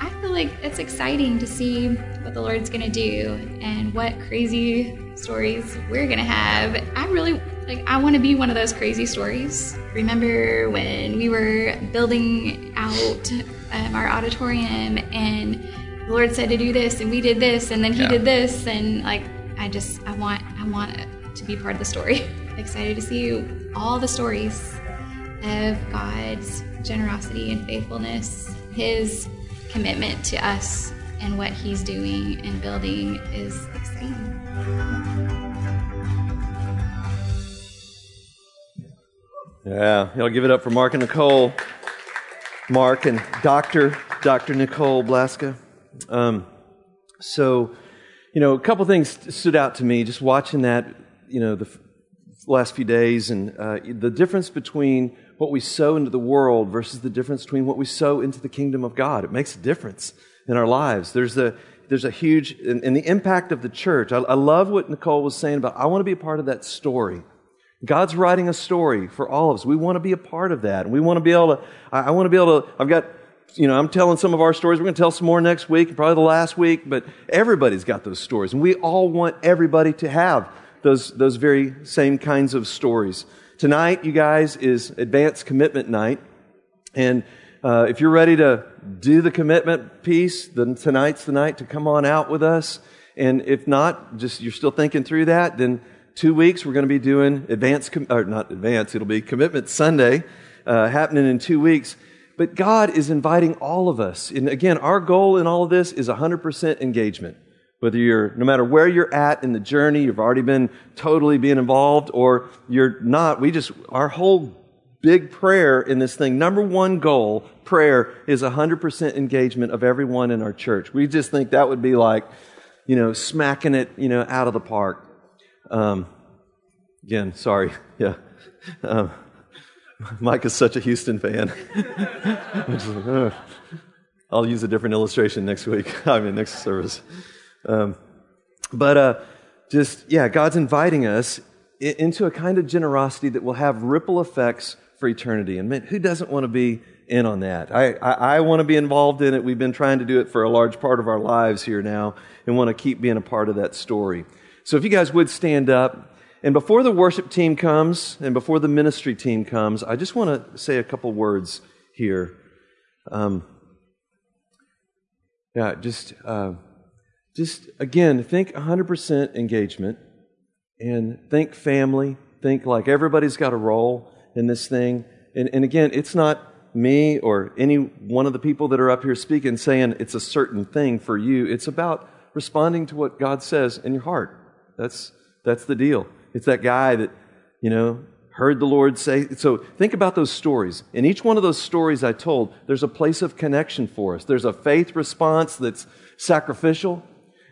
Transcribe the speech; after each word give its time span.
I 0.01 0.09
feel 0.21 0.31
like 0.31 0.51
it's 0.63 0.79
exciting 0.79 1.39
to 1.39 1.47
see 1.47 1.95
what 2.23 2.33
the 2.33 2.41
Lord's 2.41 2.71
going 2.71 2.83
to 2.83 2.91
do 2.91 3.59
and 3.61 3.93
what 3.93 4.19
crazy 4.29 4.97
stories 5.17 5.77
we're 5.91 6.07
going 6.07 6.19
to 6.19 6.25
have. 6.25 6.83
I 6.97 7.07
really 7.07 7.41
like 7.67 7.85
I 7.87 7.99
want 7.99 8.15
to 8.15 8.21
be 8.21 8.35
one 8.35 8.49
of 8.49 8.55
those 8.55 8.73
crazy 8.73 9.05
stories. 9.05 9.77
Remember 9.93 10.71
when 10.71 11.19
we 11.19 11.29
were 11.29 11.77
building 11.93 12.73
out 12.77 13.31
um, 13.73 13.95
our 13.95 14.09
auditorium 14.09 14.99
and 15.13 15.69
the 16.09 16.15
Lord 16.15 16.35
said 16.35 16.49
to 16.49 16.57
do 16.57 16.73
this 16.73 17.01
and 17.01 17.11
we 17.11 17.21
did 17.21 17.39
this 17.39 17.71
and 17.71 17.85
then 17.85 17.93
he 17.93 18.01
Yeah. 18.03 18.09
did 18.09 18.25
this 18.25 18.67
and 18.67 19.03
like 19.05 19.23
I 19.59 19.69
just 19.69 20.01
I 20.07 20.13
want 20.13 20.43
I 20.59 20.67
want 20.67 20.97
to 21.37 21.45
be 21.45 21.55
part 21.57 21.75
of 21.75 21.79
the 21.79 21.85
story. 21.85 22.27
Excited 22.57 22.97
to 22.97 23.03
see 23.03 23.21
you. 23.25 23.71
all 23.77 23.99
the 24.01 24.09
stories 24.09 24.75
of 25.45 25.77
God's 25.93 26.65
generosity 26.83 27.53
and 27.53 27.65
faithfulness. 27.67 28.53
His 28.73 29.29
commitment 29.69 30.25
to 30.27 30.37
us 30.45 30.93
and 31.21 31.37
what 31.39 31.51
he's 31.53 31.83
doing 31.85 32.41
and 32.45 32.61
building 32.63 33.17
is 33.33 33.67
exciting. 33.75 35.39
Yeah, 39.65 40.09
y'all 40.17 40.29
give 40.31 40.45
it 40.45 40.51
up 40.51 40.63
for 40.63 40.71
Mark 40.71 40.95
and 40.95 41.03
Nicole. 41.03 41.53
Mark 42.71 43.07
and 43.07 43.23
Dr. 43.43 43.97
Dr. 44.23 44.55
Nicole 44.55 45.03
Blaska. 45.05 45.55
Um, 46.09 46.47
so, 47.21 47.75
you 48.35 48.41
know, 48.41 48.55
a 48.55 48.61
couple 48.61 48.85
things 48.85 49.19
stood 49.35 49.57
out 49.57 49.77
to 49.77 49.85
me 49.85 50.05
just 50.05 50.21
watching 50.21 50.63
that, 50.63 50.87
you 51.29 51.41
know, 51.41 51.55
the 51.55 51.69
last 52.47 52.75
few 52.75 52.85
days 52.85 53.31
and 53.31 53.57
uh, 53.59 53.79
the 53.85 54.11
difference 54.11 54.51
between 54.51 55.17
what 55.39 55.51
we 55.51 55.61
sow 55.61 55.97
into 55.97 56.11
the 56.11 56.19
world 56.19 56.69
versus 56.71 57.01
the 57.01 57.11
difference 57.11 57.45
between 57.45 57.67
what 57.67 57.77
we 57.77 57.85
sow 57.85 58.21
into 58.21 58.41
the 58.41 58.49
kingdom 58.49 58.85
of 58.85 58.95
God. 58.95 59.25
It 59.25 59.33
makes 59.33 59.55
a 59.55 59.59
difference 59.59 60.13
in 60.47 60.57
our 60.57 60.67
lives. 60.67 61.13
There's 61.13 61.37
a, 61.37 61.57
there's 61.89 62.05
a 62.05 62.11
huge, 62.11 62.53
and, 62.61 62.83
and 62.85 62.97
the 62.97 63.07
impact 63.07 63.53
of 63.53 63.63
the 63.63 63.69
church. 63.69 64.13
I, 64.13 64.19
I 64.19 64.35
love 64.35 64.69
what 64.69 64.91
Nicole 64.91 65.23
was 65.23 65.37
saying 65.37 65.59
about, 65.59 65.77
I 65.77 65.87
want 65.87 66.01
to 66.01 66.05
be 66.05 66.13
a 66.13 66.17
part 66.17 66.41
of 66.41 66.47
that 66.47 66.65
story. 66.65 67.23
God's 67.85 68.17
writing 68.17 68.49
a 68.49 68.53
story 68.53 69.07
for 69.07 69.29
all 69.29 69.51
of 69.51 69.61
us. 69.61 69.67
We 69.67 69.77
want 69.77 69.97
to 69.97 70.01
be 70.01 70.13
a 70.13 70.17
part 70.17 70.51
of 70.51 70.63
that. 70.63 70.85
And 70.85 70.93
we 70.93 71.01
want 71.01 71.17
to 71.19 71.21
be 71.21 71.33
able 71.33 71.57
to, 71.57 71.65
I, 71.93 72.01
I 72.01 72.11
want 72.11 72.27
to 72.27 72.31
be 72.31 72.37
able 72.37 72.63
to, 72.63 72.69
I've 72.79 72.89
got, 72.89 73.05
you 73.55 73.67
know, 73.67 73.79
I'm 73.79 73.89
telling 73.89 74.19
some 74.19 74.35
of 74.35 74.41
our 74.41 74.53
stories. 74.53 74.79
We're 74.79 74.85
going 74.85 74.95
to 74.95 75.01
tell 75.01 75.11
some 75.11 75.27
more 75.27 75.41
next 75.41 75.69
week, 75.69 75.97
probably 75.97 76.15
the 76.15 76.21
last 76.21 76.59
week, 76.59 76.83
but 76.89 77.05
everybody's 77.29 77.85
got 77.85 78.05
those 78.05 78.21
stories. 78.21 78.53
And 78.53 78.63
we 78.63 78.75
all 78.75 79.09
want 79.09 79.37
everybody 79.43 79.93
to 79.95 80.09
have 80.09 80.49
those, 80.83 81.11
those 81.17 81.37
very 81.37 81.75
same 81.85 82.19
kinds 82.19 82.55
of 82.55 82.69
stories. 82.69 83.27
Tonight, 83.57 84.05
you 84.05 84.13
guys, 84.13 84.57
is 84.57 84.91
advanced 84.91 85.47
commitment 85.47 85.89
night. 85.89 86.21
And 86.95 87.25
uh, 87.65 87.87
if 87.89 88.01
you're 88.01 88.11
ready 88.11 88.37
to 88.37 88.65
do 89.01 89.21
the 89.21 89.31
commitment 89.31 90.03
piece, 90.03 90.47
then 90.47 90.75
tonight's 90.75 91.25
the 91.25 91.33
night 91.33 91.59
to 91.59 91.65
come 91.65 91.89
on 91.89 92.05
out 92.05 92.31
with 92.31 92.43
us. 92.43 92.81
And 93.17 93.43
if 93.43 93.67
not, 93.67 94.17
just 94.17 94.41
you're 94.41 94.53
still 94.53 94.71
thinking 94.71 95.03
through 95.03 95.25
that, 95.25 95.59
then 95.59 95.81
two 96.15 96.35
weeks 96.35 96.65
we're 96.65 96.73
going 96.73 96.85
to 96.85 96.89
be 96.89 97.01
doing 97.01 97.47
advanced, 97.49 97.91
com- 97.91 98.07
or 98.11 98.25
not 98.25 98.53
advanced, 98.53 98.95
it'll 98.95 99.09
be 99.09 99.21
Commitment 99.21 99.69
Sunday 99.69 100.23
uh, 100.67 100.89
happening 100.89 101.29
in 101.29 101.41
two 101.41 101.59
weeks. 101.59 101.97
But 102.39 102.55
God 102.55 102.97
is 102.97 103.11
inviting 103.11 103.55
all 103.55 103.89
of 103.89 103.99
us. 103.99 104.31
And 104.31 104.49
again, 104.49 104.79
our 104.79 105.01
goal 105.01 105.37
in 105.37 105.49
all 105.49 105.65
of 105.65 105.71
this 105.71 105.91
is 105.91 106.09
100% 106.09 106.81
engagement. 106.81 107.37
Whether 107.81 107.99
you're, 107.99 108.33
no 108.37 108.45
matter 108.45 108.65
where 108.65 108.87
you're 108.87 109.13
at 109.13 109.43
in 109.43 109.53
the 109.53 109.61
journey, 109.61 110.05
you've 110.05 110.21
already 110.21 110.43
been 110.43 110.71
totally 110.95 111.37
being 111.37 111.59
involved, 111.59 112.11
or 112.15 112.49
you're 112.69 113.01
not, 113.01 113.41
we 113.41 113.51
just, 113.51 113.73
our 113.89 114.09
whole 114.09 114.57
big 115.03 115.33
prayer 115.33 115.81
in 115.81 115.99
this 115.99 116.15
thing, 116.15 116.39
number 116.39 116.63
one 116.63 117.01
goal, 117.01 117.41
prayer, 117.65 118.15
is 118.29 118.43
100% 118.43 119.17
engagement 119.17 119.73
of 119.73 119.83
everyone 119.83 120.31
in 120.31 120.41
our 120.41 120.53
church. 120.53 120.95
We 120.95 121.09
just 121.09 121.33
think 121.33 121.51
that 121.51 121.69
would 121.69 121.83
be 121.83 121.97
like, 121.97 122.25
you 122.87 122.95
know, 122.95 123.13
smacking 123.13 123.75
it, 123.75 123.91
you 123.97 124.09
know, 124.09 124.25
out 124.29 124.47
of 124.47 124.55
the 124.55 124.61
park. 124.61 125.05
Um, 125.73 126.07
again, 127.03 127.35
sorry. 127.35 127.73
Yeah. 127.99 128.15
Um, 128.85 129.11
Mike 130.21 130.45
is 130.45 130.53
such 130.53 130.77
a 130.77 130.81
Houston 130.81 131.19
fan. 131.19 131.53
I'll 134.31 134.47
use 134.47 134.63
a 134.63 134.69
different 134.69 134.93
illustration 134.93 135.45
next 135.45 135.67
week. 135.67 136.07
I 136.07 136.21
mean, 136.21 136.35
next 136.35 136.63
service. 136.63 137.01
Um, 137.67 137.97
but 138.73 138.97
uh, 138.97 139.21
just, 139.71 140.11
yeah, 140.11 140.29
God's 140.29 140.57
inviting 140.57 141.07
us 141.07 141.41
into 141.81 142.27
a 142.27 142.31
kind 142.31 142.59
of 142.59 142.67
generosity 142.67 143.29
that 143.31 143.43
will 143.43 143.55
have 143.55 143.83
ripple 143.83 144.21
effects 144.21 144.77
for 144.99 145.09
eternity. 145.09 145.59
And 145.59 145.69
man, 145.69 145.83
who 145.83 145.99
doesn't 145.99 146.31
want 146.31 146.45
to 146.45 146.49
be 146.49 146.83
in 147.07 147.25
on 147.25 147.41
that? 147.41 147.75
I, 147.75 147.95
I, 147.95 148.13
I 148.37 148.41
want 148.41 148.61
to 148.61 148.65
be 148.65 148.77
involved 148.77 149.23
in 149.23 149.33
it. 149.33 149.43
We've 149.43 149.59
been 149.59 149.73
trying 149.73 150.01
to 150.01 150.05
do 150.05 150.21
it 150.21 150.29
for 150.29 150.43
a 150.43 150.51
large 150.51 150.81
part 150.81 151.01
of 151.01 151.09
our 151.09 151.19
lives 151.19 151.63
here 151.63 151.83
now 151.83 152.15
and 152.47 152.57
want 152.57 152.69
to 152.69 152.75
keep 152.75 153.01
being 153.01 153.17
a 153.17 153.23
part 153.23 153.49
of 153.49 153.57
that 153.57 153.75
story. 153.75 154.27
So 154.65 154.77
if 154.77 154.85
you 154.85 154.91
guys 154.91 155.13
would 155.13 155.31
stand 155.31 155.71
up. 155.71 156.15
And 156.43 156.53
before 156.53 156.83
the 156.83 156.93
worship 156.93 157.31
team 157.31 157.57
comes 157.57 158.17
and 158.21 158.33
before 158.33 158.61
the 158.61 158.69
ministry 158.69 159.15
team 159.15 159.45
comes, 159.45 159.83
I 159.83 159.97
just 159.97 160.15
want 160.15 160.53
to 160.53 160.59
say 160.59 160.77
a 160.77 160.85
couple 160.85 161.13
words 161.13 161.61
here. 161.95 162.37
Um, 163.11 163.45
yeah, 165.55 165.75
just, 165.75 166.15
uh, 166.25 166.53
just 167.35 167.69
again, 167.81 168.23
think 168.23 168.53
100% 168.53 169.35
engagement 169.35 169.99
and 170.79 171.19
think 171.31 171.55
family. 171.55 172.17
Think 172.41 172.67
like 172.67 172.87
everybody's 172.87 173.37
got 173.37 173.53
a 173.53 173.57
role 173.57 174.13
in 174.37 174.47
this 174.47 174.69
thing. 174.69 175.05
And, 175.35 175.51
and 175.53 175.65
again, 175.65 175.91
it's 175.93 176.15
not 176.15 176.55
me 176.75 177.19
or 177.19 177.53
any 177.59 177.77
one 177.77 178.27
of 178.27 178.33
the 178.33 178.39
people 178.39 178.69
that 178.69 178.79
are 178.79 178.91
up 178.91 179.03
here 179.03 179.17
speaking 179.17 179.57
saying 179.57 179.97
it's 179.99 180.15
a 180.15 180.21
certain 180.21 180.65
thing 180.65 181.01
for 181.01 181.19
you. 181.19 181.47
It's 181.47 181.67
about 181.67 182.09
responding 182.35 182.87
to 182.87 182.95
what 182.95 183.19
God 183.19 183.43
says 183.43 183.79
in 183.79 183.93
your 183.93 184.03
heart. 184.03 184.39
That's, 184.77 185.11
that's 185.45 185.65
the 185.65 185.75
deal. 185.75 186.07
It's 186.35 186.47
that 186.47 186.63
guy 186.63 186.97
that, 186.97 187.11
you 187.61 187.71
know, 187.71 188.05
heard 188.39 188.61
the 188.61 188.67
Lord 188.67 188.99
say. 188.99 189.27
So 189.31 189.57
think 189.57 189.95
about 189.95 190.15
those 190.15 190.31
stories. 190.31 190.85
In 190.93 191.05
each 191.05 191.25
one 191.25 191.37
of 191.37 191.43
those 191.43 191.61
stories 191.61 192.05
I 192.05 192.13
told, 192.13 192.55
there's 192.67 192.85
a 192.85 192.89
place 192.89 193.21
of 193.21 193.37
connection 193.37 193.89
for 193.89 194.15
us. 194.15 194.25
There's 194.25 194.45
a 194.45 194.53
faith 194.53 194.95
response 194.95 195.57
that's 195.57 195.87
sacrificial. 196.17 197.03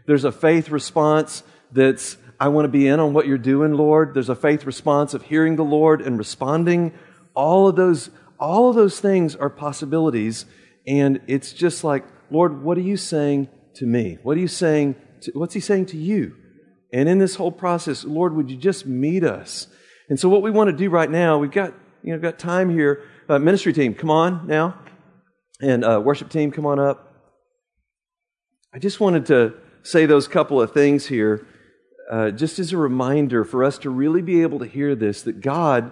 There's 0.07 0.25
a 0.25 0.31
faith 0.31 0.71
response 0.71 1.43
that's, 1.73 2.17
I 2.38 2.48
want 2.48 2.67
to 2.67 2.69
be 2.69 2.87
in 2.87 3.00
on 3.00 3.15
what 3.15 3.27
you're 3.27 3.37
doing, 3.37 3.75
Lord. 3.75 4.15
There's 4.15 4.29
a 4.29 4.37
faith 4.37 4.65
response 4.65 5.13
of 5.13 5.23
hearing 5.23 5.57
the 5.57 5.65
Lord 5.65 6.00
and 6.00 6.17
responding. 6.19 6.92
All 7.35 7.67
of 7.67 7.75
those, 7.75 8.11
all 8.38 8.71
of 8.71 8.77
those 8.77 9.00
things 9.00 9.35
are 9.35 9.50
possibilities. 9.50 10.46
And 10.87 11.21
it's 11.27 11.53
just 11.53 11.83
like, 11.83 12.05
Lord, 12.31 12.63
what 12.63 12.79
are 12.79 12.83
you 12.83 12.96
saying 12.96 13.48
to 13.75 13.87
me? 13.87 14.19
What 14.23 14.37
are 14.37 14.40
you 14.40 14.48
saying? 14.48 14.94
To, 15.23 15.33
what's 15.33 15.55
he 15.55 15.61
saying 15.61 15.87
to 15.87 15.96
you? 15.96 16.37
And 16.93 17.09
in 17.09 17.19
this 17.19 17.35
whole 17.35 17.53
process, 17.53 18.05
Lord, 18.05 18.35
would 18.35 18.51
you 18.51 18.57
just 18.57 18.87
meet 18.87 19.25
us? 19.25 19.67
And 20.09 20.19
so, 20.19 20.29
what 20.29 20.43
we 20.43 20.51
want 20.51 20.71
to 20.71 20.77
do 20.77 20.89
right 20.89 21.11
now, 21.11 21.39
we've 21.39 21.51
got 21.51 21.75
you 22.03 22.13
know 22.13 22.19
got 22.19 22.39
time 22.39 22.71
here. 22.71 23.03
Uh, 23.29 23.39
ministry 23.39 23.73
team, 23.73 23.93
come 23.93 24.11
on 24.11 24.47
now, 24.47 24.79
and 25.61 25.85
uh, 25.85 26.01
worship 26.03 26.31
team, 26.31 26.53
come 26.53 26.65
on 26.65 26.79
up. 26.79 27.13
I 28.73 28.79
just 28.79 29.01
wanted 29.01 29.27
to 29.27 29.55
say 29.83 30.07
those 30.07 30.29
couple 30.29 30.61
of 30.61 30.73
things 30.73 31.07
here, 31.07 31.47
uh, 32.11 32.31
just 32.31 32.61
as 32.61 32.73
a 32.73 32.77
reminder 32.77 33.45
for 33.45 33.65
us 33.65 33.79
to 33.79 33.91
really 33.91 34.23
be 34.23 34.43
able 34.43 34.61
to 34.61 34.67
hear 34.67 34.95
this: 34.95 35.23
that 35.23 35.41
God 35.41 35.91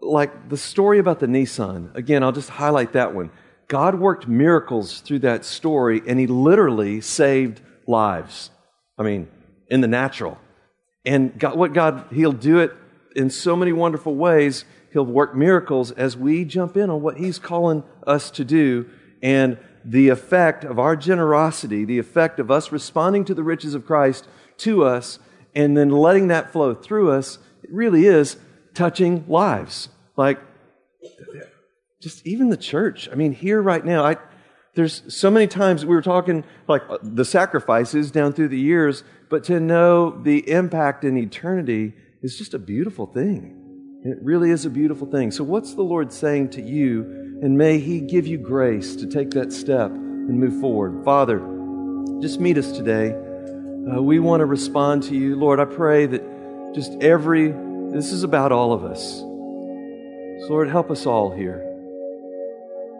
like 0.00 0.48
the 0.48 0.56
story 0.56 0.98
about 0.98 1.20
the 1.20 1.26
Nissan, 1.26 1.94
again, 1.94 2.22
I'll 2.22 2.32
just 2.32 2.50
highlight 2.50 2.92
that 2.92 3.14
one. 3.14 3.30
God 3.68 3.94
worked 3.94 4.28
miracles 4.28 5.00
through 5.00 5.20
that 5.20 5.44
story, 5.44 6.02
and 6.06 6.18
He 6.18 6.26
literally 6.26 7.00
saved 7.00 7.62
lives. 7.86 8.50
I 8.98 9.02
mean, 9.02 9.28
in 9.68 9.80
the 9.80 9.88
natural. 9.88 10.38
And 11.04 11.38
God, 11.38 11.56
what 11.56 11.72
God, 11.72 12.06
He'll 12.12 12.32
do 12.32 12.58
it 12.58 12.72
in 13.14 13.30
so 13.30 13.56
many 13.56 13.72
wonderful 13.72 14.14
ways. 14.14 14.64
He'll 14.92 15.04
work 15.04 15.34
miracles 15.34 15.90
as 15.92 16.16
we 16.16 16.44
jump 16.44 16.76
in 16.76 16.90
on 16.90 17.02
what 17.02 17.18
He's 17.18 17.38
calling 17.38 17.82
us 18.06 18.30
to 18.32 18.44
do. 18.44 18.88
And 19.22 19.58
the 19.84 20.08
effect 20.08 20.64
of 20.64 20.78
our 20.78 20.96
generosity, 20.96 21.84
the 21.84 21.98
effect 21.98 22.40
of 22.40 22.50
us 22.50 22.72
responding 22.72 23.24
to 23.26 23.34
the 23.34 23.42
riches 23.42 23.74
of 23.74 23.84
Christ 23.84 24.26
to 24.58 24.84
us, 24.84 25.18
and 25.54 25.76
then 25.76 25.90
letting 25.90 26.28
that 26.28 26.52
flow 26.52 26.74
through 26.74 27.10
us, 27.10 27.38
it 27.62 27.70
really 27.72 28.06
is 28.06 28.36
touching 28.72 29.24
lives. 29.28 29.88
Like, 30.16 30.40
just 32.00 32.26
even 32.26 32.50
the 32.50 32.56
church. 32.56 33.08
I 33.10 33.14
mean, 33.14 33.32
here 33.32 33.60
right 33.60 33.84
now, 33.84 34.04
I, 34.04 34.16
there's 34.74 35.02
so 35.08 35.30
many 35.30 35.46
times 35.46 35.86
we 35.86 35.94
were 35.94 36.02
talking 36.02 36.44
like 36.66 36.82
the 37.02 37.24
sacrifices 37.24 38.10
down 38.10 38.32
through 38.32 38.48
the 38.48 38.58
years, 38.58 39.04
but 39.28 39.44
to 39.44 39.60
know 39.60 40.10
the 40.10 40.50
impact 40.50 41.04
in 41.04 41.16
eternity 41.16 41.94
is 42.22 42.36
just 42.36 42.54
a 42.54 42.58
beautiful 42.58 43.06
thing. 43.06 43.60
It 44.04 44.18
really 44.20 44.50
is 44.50 44.66
a 44.66 44.70
beautiful 44.70 45.06
thing. 45.06 45.30
So, 45.30 45.44
what's 45.44 45.74
the 45.74 45.82
Lord 45.82 46.12
saying 46.12 46.50
to 46.50 46.62
you? 46.62 47.02
And 47.42 47.56
may 47.56 47.78
He 47.78 48.00
give 48.00 48.26
you 48.26 48.36
grace 48.36 48.96
to 48.96 49.06
take 49.06 49.30
that 49.30 49.52
step 49.52 49.90
and 49.90 50.38
move 50.38 50.60
forward. 50.60 51.04
Father, 51.04 51.38
just 52.20 52.40
meet 52.40 52.58
us 52.58 52.72
today. 52.72 53.12
Uh, 53.12 54.02
we 54.02 54.18
want 54.18 54.40
to 54.40 54.46
respond 54.46 55.04
to 55.04 55.14
you. 55.14 55.36
Lord, 55.36 55.60
I 55.60 55.66
pray 55.66 56.06
that 56.06 56.74
just 56.74 56.92
every, 57.00 57.52
this 57.92 58.12
is 58.12 58.24
about 58.24 58.50
all 58.50 58.72
of 58.72 58.84
us. 58.84 59.18
So, 59.18 60.46
Lord, 60.50 60.68
help 60.68 60.90
us 60.90 61.06
all 61.06 61.30
here. 61.30 61.73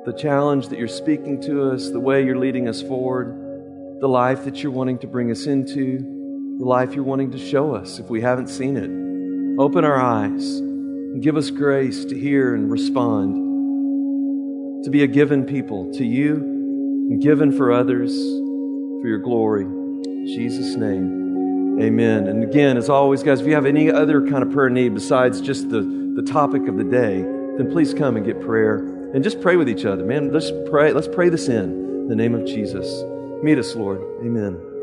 The 0.05 0.12
challenge 0.12 0.68
that 0.68 0.78
you're 0.78 0.86
speaking 0.86 1.40
to 1.42 1.70
us, 1.70 1.88
the 1.88 1.98
way 1.98 2.26
you're 2.26 2.36
leading 2.36 2.68
us 2.68 2.82
forward, 2.82 3.98
the 4.02 4.07
life 4.07 4.44
that 4.44 4.62
you're 4.62 4.70
wanting 4.70 4.98
to 4.98 5.07
bring 5.07 5.30
us 5.30 5.46
into, 5.46 6.57
the 6.59 6.64
life 6.66 6.94
you're 6.94 7.05
wanting 7.05 7.30
to 7.30 7.38
show 7.38 7.74
us 7.74 7.98
if 7.98 8.11
we 8.11 8.20
haven't 8.20 8.48
seen 8.48 8.76
it. 8.76 9.59
Open 9.59 9.82
our 9.82 9.98
eyes 9.98 10.59
and 10.59 11.22
give 11.22 11.38
us 11.38 11.50
grace 11.50 12.05
to 12.05 12.20
hear 12.20 12.55
and 12.55 12.70
respond, 12.70 14.84
to 14.84 14.90
be 14.90 15.05
a 15.05 15.07
given 15.07 15.46
people 15.46 15.90
to 15.94 16.05
you 16.05 16.36
and 16.36 17.22
given 17.22 17.50
for 17.50 17.72
others 17.72 18.14
for 18.14 19.09
your 19.09 19.20
glory. 19.20 19.64
In 19.64 20.26
Jesus' 20.26 20.76
name, 20.76 21.80
amen. 21.80 22.28
And 22.28 22.44
again, 22.44 22.76
as 22.76 22.90
always, 22.90 23.22
guys, 23.22 23.40
if 23.40 23.46
you 23.46 23.55
have 23.55 23.64
any 23.64 23.90
other 23.90 24.28
kind 24.28 24.42
of 24.42 24.52
prayer 24.52 24.68
need 24.68 24.92
besides 24.92 25.40
just 25.40 25.70
the, 25.70 25.80
the 26.14 26.30
topic 26.30 26.68
of 26.68 26.76
the 26.76 26.84
day, 26.84 27.22
then 27.57 27.70
please 27.72 27.94
come 27.94 28.18
and 28.18 28.26
get 28.26 28.42
prayer 28.42 28.93
and 29.14 29.22
just 29.22 29.40
pray 29.40 29.56
with 29.56 29.68
each 29.68 29.84
other. 29.84 30.04
Man, 30.04 30.32
let's 30.32 30.50
pray. 30.68 30.92
Let's 30.92 31.08
pray 31.08 31.28
this 31.28 31.48
in, 31.48 31.70
in 31.70 32.08
the 32.08 32.16
name 32.16 32.34
of 32.34 32.44
Jesus. 32.44 33.04
Meet 33.42 33.58
us, 33.58 33.74
Lord. 33.76 34.02
Amen. 34.20 34.73